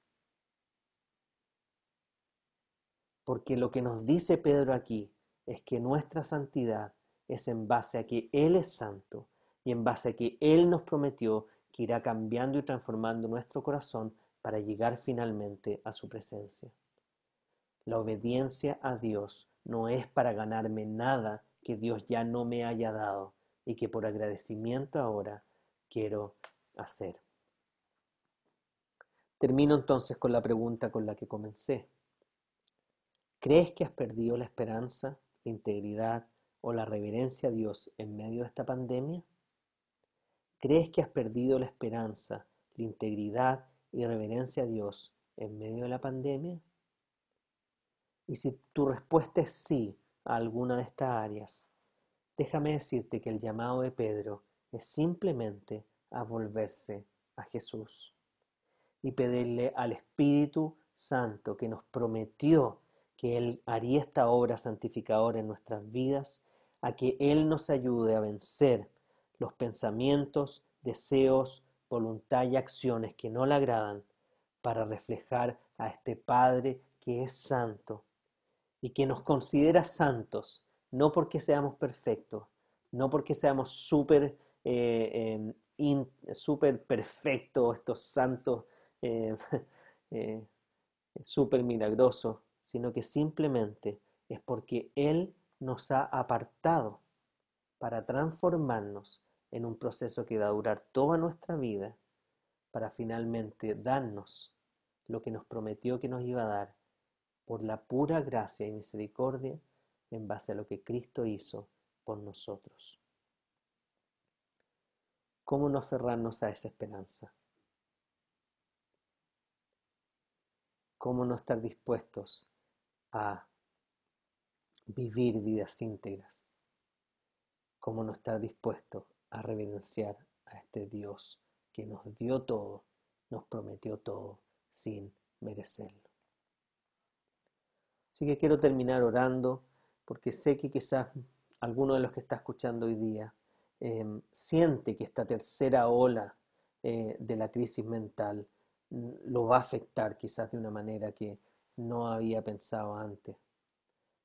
Porque 3.24 3.56
lo 3.56 3.70
que 3.70 3.82
nos 3.82 4.06
dice 4.06 4.38
Pedro 4.38 4.74
aquí 4.74 5.12
es 5.46 5.60
que 5.62 5.80
nuestra 5.80 6.24
santidad 6.24 6.92
es 7.28 7.46
en 7.48 7.68
base 7.68 7.98
a 7.98 8.06
que 8.06 8.28
Él 8.32 8.56
es 8.56 8.72
santo 8.72 9.28
y 9.62 9.70
en 9.70 9.84
base 9.84 10.10
a 10.10 10.16
que 10.16 10.36
Él 10.40 10.68
nos 10.68 10.82
prometió 10.82 11.46
que 11.70 11.84
irá 11.84 12.02
cambiando 12.02 12.58
y 12.58 12.62
transformando 12.62 13.28
nuestro 13.28 13.62
corazón 13.62 14.14
para 14.42 14.58
llegar 14.58 14.96
finalmente 14.96 15.80
a 15.84 15.92
su 15.92 16.08
presencia. 16.08 16.70
La 17.84 17.98
obediencia 17.98 18.78
a 18.82 18.96
Dios 18.96 19.48
no 19.64 19.88
es 19.88 20.06
para 20.08 20.32
ganarme 20.32 20.86
nada 20.86 21.44
que 21.62 21.76
Dios 21.76 22.06
ya 22.08 22.24
no 22.24 22.44
me 22.44 22.64
haya 22.64 22.92
dado 22.92 23.34
y 23.64 23.76
que 23.76 23.88
por 23.88 24.06
agradecimiento 24.06 24.98
ahora 24.98 25.44
quiero 25.88 26.34
hacer. 26.76 27.20
Termino 29.38 29.74
entonces 29.74 30.18
con 30.18 30.32
la 30.32 30.42
pregunta 30.42 30.90
con 30.92 31.06
la 31.06 31.14
que 31.14 31.26
comencé. 31.26 31.88
¿Crees 33.38 33.72
que 33.72 33.84
has 33.84 33.90
perdido 33.90 34.36
la 34.36 34.44
esperanza, 34.44 35.18
la 35.44 35.50
integridad 35.50 36.26
o 36.60 36.74
la 36.74 36.84
reverencia 36.84 37.48
a 37.48 37.52
Dios 37.52 37.90
en 37.96 38.16
medio 38.16 38.42
de 38.42 38.48
esta 38.48 38.66
pandemia? 38.66 39.24
¿Crees 40.58 40.90
que 40.90 41.00
has 41.00 41.08
perdido 41.08 41.58
la 41.58 41.64
esperanza, 41.64 42.46
la 42.74 42.84
integridad 42.84 43.64
y 43.92 44.04
reverencia 44.04 44.64
a 44.64 44.66
Dios 44.66 45.14
en 45.38 45.56
medio 45.56 45.84
de 45.84 45.88
la 45.88 46.02
pandemia? 46.02 46.60
Y 48.26 48.36
si 48.36 48.60
tu 48.74 48.86
respuesta 48.86 49.40
es 49.40 49.52
sí 49.52 49.98
a 50.24 50.36
alguna 50.36 50.76
de 50.76 50.82
estas 50.82 51.10
áreas, 51.12 51.68
déjame 52.36 52.72
decirte 52.72 53.22
que 53.22 53.30
el 53.30 53.40
llamado 53.40 53.80
de 53.80 53.90
Pedro 53.90 54.44
es 54.70 54.84
simplemente 54.84 55.86
a 56.10 56.22
volverse 56.22 57.04
a 57.36 57.42
Jesús 57.44 58.14
y 59.02 59.12
pedirle 59.12 59.72
al 59.76 59.92
Espíritu 59.92 60.76
Santo 60.92 61.56
que 61.56 61.68
nos 61.68 61.84
prometió 61.84 62.80
que 63.16 63.36
Él 63.36 63.62
haría 63.66 64.00
esta 64.00 64.28
obra 64.28 64.56
santificadora 64.56 65.40
en 65.40 65.48
nuestras 65.48 65.90
vidas, 65.92 66.42
a 66.80 66.96
que 66.96 67.16
Él 67.20 67.48
nos 67.48 67.68
ayude 67.68 68.14
a 68.14 68.20
vencer 68.20 68.88
los 69.38 69.52
pensamientos, 69.52 70.64
deseos, 70.82 71.62
voluntad 71.88 72.44
y 72.44 72.56
acciones 72.56 73.14
que 73.14 73.28
no 73.28 73.44
le 73.44 73.54
agradan 73.54 74.04
para 74.62 74.84
reflejar 74.84 75.58
a 75.76 75.88
este 75.88 76.16
Padre 76.16 76.80
que 77.00 77.24
es 77.24 77.32
santo 77.32 78.04
y 78.80 78.90
que 78.90 79.06
nos 79.06 79.22
considera 79.22 79.84
santos, 79.84 80.64
no 80.90 81.12
porque 81.12 81.40
seamos 81.40 81.74
perfectos, 81.76 82.44
no 82.90 83.10
porque 83.10 83.34
seamos 83.34 83.70
súper 83.70 84.36
eh, 84.64 85.10
em, 85.12 85.54
súper 86.32 86.82
perfecto, 86.82 87.72
estos 87.72 88.02
santos 88.02 88.64
eh, 89.02 89.36
eh, 90.10 90.42
súper 91.22 91.62
milagrosos, 91.62 92.38
sino 92.62 92.92
que 92.92 93.02
simplemente 93.02 94.00
es 94.28 94.40
porque 94.40 94.90
Él 94.94 95.34
nos 95.58 95.90
ha 95.90 96.04
apartado 96.04 97.00
para 97.78 98.06
transformarnos 98.06 99.22
en 99.50 99.64
un 99.64 99.76
proceso 99.76 100.24
que 100.24 100.38
va 100.38 100.46
a 100.46 100.50
durar 100.50 100.84
toda 100.92 101.18
nuestra 101.18 101.56
vida, 101.56 101.96
para 102.70 102.90
finalmente 102.90 103.74
darnos 103.74 104.54
lo 105.08 105.22
que 105.22 105.30
nos 105.30 105.44
prometió 105.44 105.98
que 105.98 106.08
nos 106.08 106.22
iba 106.22 106.44
a 106.44 106.46
dar 106.46 106.74
por 107.44 107.64
la 107.64 107.82
pura 107.82 108.20
gracia 108.20 108.66
y 108.66 108.70
misericordia 108.70 109.58
en 110.10 110.28
base 110.28 110.52
a 110.52 110.54
lo 110.54 110.66
que 110.66 110.82
Cristo 110.82 111.26
hizo 111.26 111.68
por 112.04 112.18
nosotros. 112.18 112.99
¿Cómo 115.50 115.68
no 115.68 115.80
aferrarnos 115.80 116.44
a 116.44 116.50
esa 116.50 116.68
esperanza? 116.68 117.34
¿Cómo 120.96 121.24
no 121.24 121.34
estar 121.34 121.60
dispuestos 121.60 122.48
a 123.10 123.48
vivir 124.86 125.40
vidas 125.40 125.82
íntegras? 125.82 126.46
¿Cómo 127.80 128.04
no 128.04 128.12
estar 128.12 128.38
dispuestos 128.38 129.02
a 129.30 129.42
reverenciar 129.42 130.16
a 130.46 130.58
este 130.58 130.86
Dios 130.86 131.40
que 131.72 131.84
nos 131.84 132.16
dio 132.16 132.42
todo, 132.42 132.84
nos 133.28 133.42
prometió 133.46 133.98
todo 133.98 134.38
sin 134.70 135.12
merecerlo? 135.40 136.10
Así 138.08 138.24
que 138.24 138.38
quiero 138.38 138.60
terminar 138.60 139.02
orando 139.02 139.64
porque 140.04 140.30
sé 140.30 140.56
que 140.56 140.70
quizás 140.70 141.08
alguno 141.58 141.94
de 141.94 142.00
los 142.02 142.12
que 142.12 142.20
está 142.20 142.36
escuchando 142.36 142.86
hoy 142.86 142.94
día 142.94 143.34
Em, 143.80 144.20
siente 144.30 144.94
que 144.94 145.04
esta 145.04 145.24
tercera 145.24 145.88
ola 145.88 146.36
eh, 146.82 147.16
de 147.18 147.36
la 147.36 147.50
crisis 147.50 147.84
mental 147.84 148.46
lo 148.90 149.46
va 149.46 149.56
a 149.56 149.60
afectar 149.60 150.18
quizás 150.18 150.50
de 150.50 150.58
una 150.58 150.70
manera 150.70 151.12
que 151.12 151.38
no 151.76 152.08
había 152.08 152.44
pensado 152.44 152.94
antes. 152.94 153.36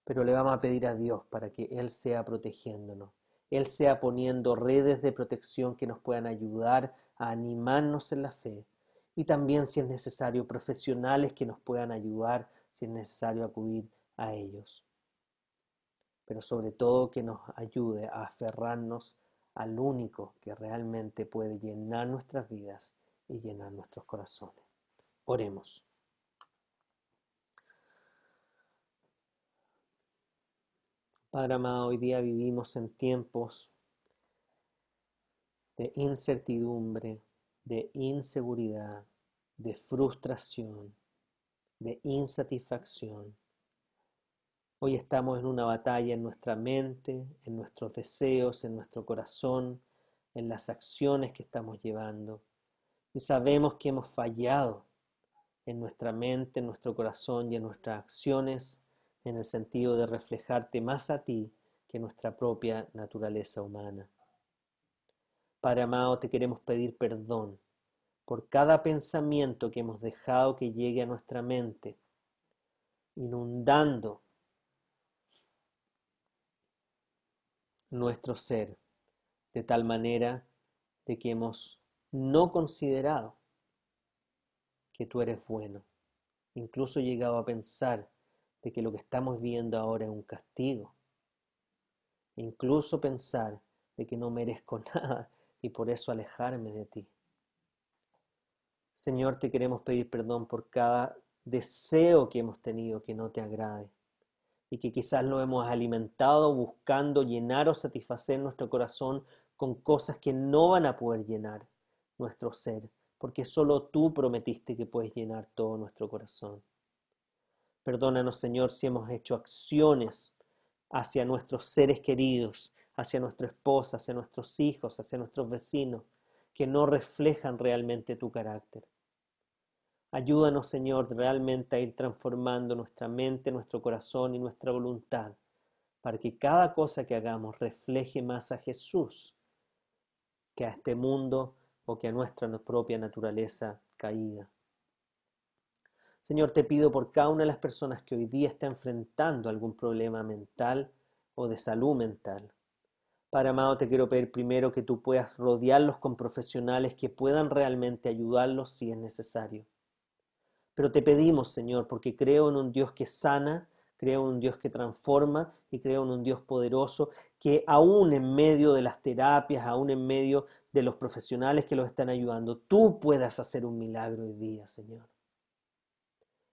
Pero 0.04 0.24
le 0.24 0.34
vamos 0.34 0.54
a 0.54 0.60
pedir 0.60 0.86
a 0.86 0.96
Dios 0.96 1.24
para 1.30 1.52
que 1.52 1.66
Él 1.72 1.90
sea 1.90 2.26
protegiéndonos. 2.26 3.12
Él 3.50 3.68
sea 3.68 4.00
poniendo 4.00 4.56
redes 4.56 5.02
de 5.02 5.12
protección 5.14 5.76
que 5.76 5.88
nos 5.88 6.00
puedan 6.00 6.26
ayudar 6.26 6.94
a 7.16 7.30
animarnos 7.30 8.12
en 8.12 8.24
la 8.24 8.32
fe 8.32 8.66
y 9.16 9.24
también 9.24 9.66
si 9.66 9.80
es 9.80 9.88
necesario 9.88 10.46
profesionales 10.46 11.32
que 11.32 11.46
nos 11.46 11.60
puedan 11.60 11.92
ayudar 11.92 12.50
si 12.70 12.86
es 12.86 12.92
necesario 12.92 13.46
acudir 13.46 13.88
a 14.18 14.34
ellos. 14.34 14.84
Pero 16.26 16.42
sobre 16.42 16.72
todo 16.72 17.10
que 17.10 17.24
nos 17.24 17.40
ayude 17.56 18.08
a 18.08 18.24
aferrarnos 18.24 19.16
al 19.56 19.80
único 19.80 20.36
que 20.42 20.54
realmente 20.54 21.26
puede 21.26 21.60
llenar 21.60 22.08
nuestras 22.08 22.48
vidas 22.50 22.94
y 23.28 23.40
llenar 23.40 23.72
nuestros 23.72 24.06
corazones. 24.06 24.64
Oremos. 25.26 25.84
Padre 31.30 31.54
amado, 31.56 31.88
hoy 31.88 31.98
día 31.98 32.22
vivimos 32.22 32.76
en 32.76 32.90
tiempos 32.90 33.72
de 35.76 35.92
incertidumbre, 35.96 37.22
de 37.66 37.90
inseguridad, 37.94 39.04
de 39.58 39.76
frustración, 39.76 40.96
de 41.80 42.00
insatisfacción. 42.04 43.36
Hoy 44.88 44.94
estamos 44.94 45.40
en 45.40 45.48
una 45.48 45.66
batalla 45.66 46.14
en 46.14 46.22
nuestra 46.22 46.56
mente, 46.56 47.26
en 47.44 47.56
nuestros 47.56 47.96
deseos, 47.96 48.64
en 48.66 48.76
nuestro 48.76 49.04
corazón, 49.04 49.82
en 50.36 50.48
las 50.48 50.70
acciones 50.70 51.32
que 51.32 51.42
estamos 51.42 51.82
llevando. 51.82 52.44
Y 53.12 53.20
sabemos 53.20 53.78
que 53.80 53.90
hemos 53.90 54.08
fallado 54.08 54.86
en 55.66 55.80
nuestra 55.80 56.12
mente, 56.12 56.60
en 56.60 56.68
nuestro 56.68 56.94
corazón 56.94 57.52
y 57.52 57.56
en 57.56 57.64
nuestras 57.64 57.98
acciones 57.98 58.80
en 59.24 59.38
el 59.38 59.44
sentido 59.44 59.98
de 59.98 60.06
reflejarte 60.06 60.82
más 60.82 61.10
a 61.10 61.24
ti 61.24 61.52
que 61.88 61.98
nuestra 61.98 62.38
propia 62.38 62.88
naturaleza 62.94 63.64
humana. 63.64 64.08
Padre 65.62 65.82
amado, 65.82 66.20
te 66.20 66.30
queremos 66.30 66.60
pedir 66.60 66.96
perdón 66.96 67.58
por 68.24 68.50
cada 68.50 68.84
pensamiento 68.84 69.72
que 69.72 69.80
hemos 69.80 70.00
dejado 70.00 70.56
que 70.56 70.74
llegue 70.74 71.02
a 71.02 71.08
nuestra 71.08 71.42
mente, 71.42 71.98
inundando 73.16 74.22
nuestro 78.00 78.36
ser, 78.36 78.78
de 79.54 79.64
tal 79.64 79.84
manera 79.84 80.46
de 81.06 81.18
que 81.18 81.32
hemos 81.32 81.80
no 82.12 82.52
considerado 82.52 83.36
que 84.94 85.06
tú 85.06 85.22
eres 85.22 85.48
bueno, 85.48 85.84
incluso 86.54 87.00
llegado 87.00 87.38
a 87.38 87.46
pensar 87.46 88.10
de 88.62 88.72
que 88.72 88.82
lo 88.82 88.92
que 88.92 88.98
estamos 88.98 89.42
viendo 89.42 89.78
ahora 89.78 90.06
es 90.06 90.12
un 90.12 90.24
castigo. 90.24 90.94
Incluso 92.38 93.00
pensar 93.00 93.60
de 93.98 94.06
que 94.06 94.18
no 94.18 94.30
merezco 94.30 94.80
nada 94.94 95.30
y 95.62 95.70
por 95.70 95.90
eso 95.90 96.12
alejarme 96.12 96.74
de 96.74 96.86
ti. 96.86 97.08
Señor, 98.94 99.40
te 99.40 99.52
queremos 99.52 99.82
pedir 99.82 100.10
perdón 100.10 100.48
por 100.48 100.70
cada 100.70 101.18
deseo 101.44 102.30
que 102.30 102.40
hemos 102.40 102.60
tenido 102.62 103.04
que 103.04 103.14
no 103.14 103.30
te 103.30 103.42
agrade 103.42 103.95
y 104.70 104.80
que 104.80 104.92
quizás 104.92 105.24
lo 105.24 105.42
hemos 105.42 105.68
alimentado 105.68 106.54
buscando 106.54 107.24
llenar 107.24 107.70
o 107.70 107.74
satisfacer 107.74 108.40
nuestro 108.40 108.70
corazón 108.70 109.24
con 109.56 109.76
cosas 109.76 110.18
que 110.18 110.34
no 110.34 110.70
van 110.70 110.86
a 110.86 110.98
poder 110.98 111.26
llenar 111.26 111.68
nuestro 112.18 112.52
ser, 112.54 112.90
porque 113.18 113.46
solo 113.46 113.84
tú 113.84 114.14
prometiste 114.14 114.76
que 114.76 114.86
puedes 114.86 115.14
llenar 115.14 115.50
todo 115.54 115.78
nuestro 115.78 116.10
corazón. 116.10 116.62
Perdónanos, 117.84 118.38
Señor, 118.38 118.72
si 118.72 118.88
hemos 118.88 119.10
hecho 119.10 119.36
acciones 119.36 120.34
hacia 120.90 121.26
nuestros 121.26 121.66
seres 121.66 122.00
queridos, 122.00 122.74
hacia 122.96 123.20
nuestra 123.20 123.48
esposa, 123.48 123.98
hacia 123.98 124.14
nuestros 124.14 124.60
hijos, 124.60 125.00
hacia 125.00 125.18
nuestros 125.18 125.50
vecinos, 125.50 126.04
que 126.54 126.66
no 126.66 126.86
reflejan 126.86 127.60
realmente 127.60 128.16
tu 128.16 128.32
carácter. 128.32 128.88
Ayúdanos, 130.16 130.68
Señor, 130.68 131.14
realmente 131.14 131.76
a 131.76 131.80
ir 131.80 131.94
transformando 131.94 132.74
nuestra 132.74 133.10
mente, 133.10 133.52
nuestro 133.52 133.82
corazón 133.82 134.34
y 134.34 134.40
nuestra 134.40 134.72
voluntad, 134.72 135.34
para 136.00 136.18
que 136.18 136.38
cada 136.38 136.74
cosa 136.74 137.06
que 137.06 137.16
hagamos 137.16 137.60
refleje 137.60 138.22
más 138.22 138.54
a 138.54 138.58
Jesús 138.58 139.36
que 140.56 140.66
a 140.66 140.70
este 140.70 140.96
mundo 140.96 141.56
o 141.84 142.00
que 142.00 142.08
a 142.08 142.14
nuestra 142.14 142.48
propia 142.60 142.98
naturaleza 142.98 143.82
caída. 143.98 144.50
Señor, 146.22 146.52
te 146.52 146.64
pido 146.64 146.94
por 146.94 147.12
cada 147.12 147.28
una 147.28 147.44
de 147.44 147.48
las 147.48 147.58
personas 147.58 148.02
que 148.02 148.16
hoy 148.16 148.26
día 148.26 148.48
está 148.48 148.68
enfrentando 148.68 149.50
algún 149.50 149.76
problema 149.76 150.24
mental 150.24 150.94
o 151.36 151.50
de 151.50 151.58
salud 151.58 151.94
mental. 151.94 152.54
Padre 153.30 153.50
amado, 153.50 153.78
te 153.78 153.90
quiero 153.90 154.08
pedir 154.08 154.32
primero 154.32 154.72
que 154.72 154.82
tú 154.82 155.02
puedas 155.02 155.36
rodearlos 155.36 155.98
con 155.98 156.16
profesionales 156.16 156.96
que 156.96 157.10
puedan 157.10 157.50
realmente 157.50 158.08
ayudarlos 158.08 158.70
si 158.70 158.92
es 158.92 158.98
necesario. 158.98 159.66
Pero 160.76 160.92
te 160.92 161.02
pedimos, 161.02 161.48
Señor, 161.50 161.88
porque 161.88 162.16
creo 162.16 162.50
en 162.50 162.58
un 162.58 162.72
Dios 162.72 162.92
que 162.92 163.06
sana, 163.06 163.68
creo 163.98 164.22
en 164.22 164.36
un 164.36 164.40
Dios 164.40 164.58
que 164.58 164.70
transforma 164.70 165.54
y 165.72 165.80
creo 165.80 166.04
en 166.04 166.12
un 166.12 166.24
Dios 166.24 166.42
poderoso 166.42 167.10
que 167.40 167.64
aún 167.66 168.14
en 168.14 168.36
medio 168.36 168.74
de 168.74 168.82
las 168.82 169.02
terapias, 169.02 169.66
aún 169.66 169.90
en 169.90 170.06
medio 170.06 170.46
de 170.72 170.84
los 170.84 170.96
profesionales 170.96 171.66
que 171.66 171.76
los 171.76 171.88
están 171.88 172.10
ayudando, 172.10 172.58
tú 172.58 173.00
puedas 173.00 173.40
hacer 173.40 173.66
un 173.66 173.80
milagro 173.80 174.24
hoy 174.24 174.34
día, 174.34 174.68
Señor 174.68 175.08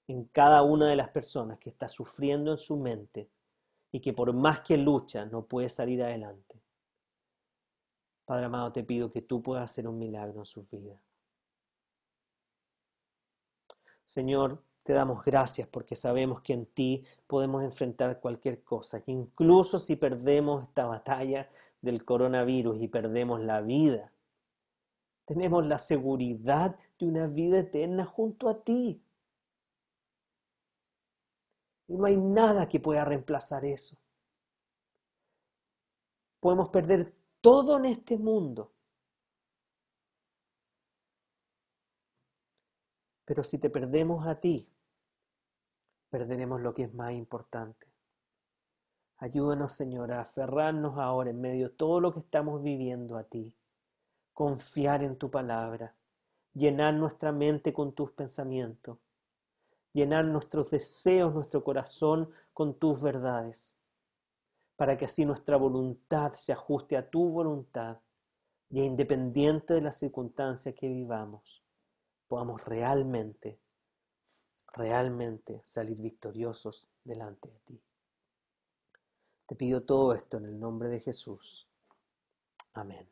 en 0.08 0.24
cada 0.24 0.62
una 0.62 0.88
de 0.88 0.96
las 0.96 1.08
personas 1.10 1.58
que 1.58 1.70
está 1.70 1.88
sufriendo 1.88 2.52
en 2.52 2.58
su 2.58 2.76
mente 2.76 3.30
y 3.90 4.00
que 4.00 4.12
por 4.12 4.32
más 4.32 4.60
que 4.60 4.76
lucha 4.76 5.24
no 5.26 5.44
puede 5.46 5.68
salir 5.68 6.02
adelante. 6.02 6.60
Padre 8.24 8.46
amado, 8.46 8.72
te 8.72 8.84
pido 8.84 9.10
que 9.10 9.22
tú 9.22 9.42
puedas 9.42 9.70
hacer 9.70 9.86
un 9.86 9.98
milagro 9.98 10.40
en 10.40 10.46
sus 10.46 10.70
vidas. 10.70 10.98
Señor, 14.12 14.62
te 14.82 14.92
damos 14.92 15.24
gracias 15.24 15.66
porque 15.68 15.94
sabemos 15.94 16.42
que 16.42 16.52
en 16.52 16.66
ti 16.66 17.02
podemos 17.26 17.64
enfrentar 17.64 18.20
cualquier 18.20 18.62
cosa, 18.62 19.00
que 19.00 19.10
incluso 19.10 19.78
si 19.78 19.96
perdemos 19.96 20.64
esta 20.64 20.84
batalla 20.84 21.48
del 21.80 22.04
coronavirus 22.04 22.82
y 22.82 22.88
perdemos 22.88 23.40
la 23.40 23.62
vida, 23.62 24.12
tenemos 25.24 25.64
la 25.64 25.78
seguridad 25.78 26.76
de 26.98 27.06
una 27.06 27.26
vida 27.26 27.60
eterna 27.60 28.04
junto 28.04 28.50
a 28.50 28.62
ti. 28.62 29.02
Y 31.88 31.96
no 31.96 32.04
hay 32.04 32.18
nada 32.18 32.68
que 32.68 32.80
pueda 32.80 33.06
reemplazar 33.06 33.64
eso. 33.64 33.96
Podemos 36.38 36.68
perder 36.68 37.14
todo 37.40 37.78
en 37.78 37.86
este 37.86 38.18
mundo. 38.18 38.74
Pero 43.32 43.44
si 43.44 43.56
te 43.56 43.70
perdemos 43.70 44.26
a 44.26 44.40
ti, 44.40 44.68
perderemos 46.10 46.60
lo 46.60 46.74
que 46.74 46.82
es 46.82 46.92
más 46.92 47.14
importante. 47.14 47.86
Ayúdanos, 49.16 49.72
Señor, 49.72 50.12
a 50.12 50.20
aferrarnos 50.20 50.98
ahora 50.98 51.30
en 51.30 51.40
medio 51.40 51.70
de 51.70 51.74
todo 51.74 51.98
lo 51.98 52.12
que 52.12 52.20
estamos 52.20 52.62
viviendo 52.62 53.16
a 53.16 53.24
ti. 53.24 53.56
Confiar 54.34 55.02
en 55.02 55.16
tu 55.16 55.30
palabra. 55.30 55.94
Llenar 56.52 56.92
nuestra 56.92 57.32
mente 57.32 57.72
con 57.72 57.94
tus 57.94 58.10
pensamientos 58.10 58.98
llenar 59.94 60.26
nuestros 60.26 60.70
deseos, 60.70 61.34
nuestro 61.34 61.62
corazón 61.64 62.30
con 62.52 62.74
tus 62.74 63.00
verdades, 63.00 63.76
para 64.76 64.96
que 64.96 65.04
así 65.06 65.24
nuestra 65.24 65.56
voluntad 65.56 66.34
se 66.34 66.52
ajuste 66.52 66.96
a 66.98 67.08
tu 67.08 67.30
voluntad 67.30 67.98
y 68.70 68.82
independiente 68.82 69.74
de 69.74 69.82
las 69.82 69.98
circunstancias 69.98 70.74
que 70.74 70.88
vivamos, 70.88 71.61
podamos 72.32 72.64
realmente, 72.64 73.60
realmente 74.72 75.60
salir 75.66 75.98
victoriosos 75.98 76.90
delante 77.04 77.50
de 77.50 77.58
ti. 77.58 77.82
Te 79.46 79.54
pido 79.54 79.82
todo 79.82 80.14
esto 80.14 80.38
en 80.38 80.46
el 80.46 80.58
nombre 80.58 80.88
de 80.88 81.00
Jesús. 81.00 81.68
Amén. 82.72 83.06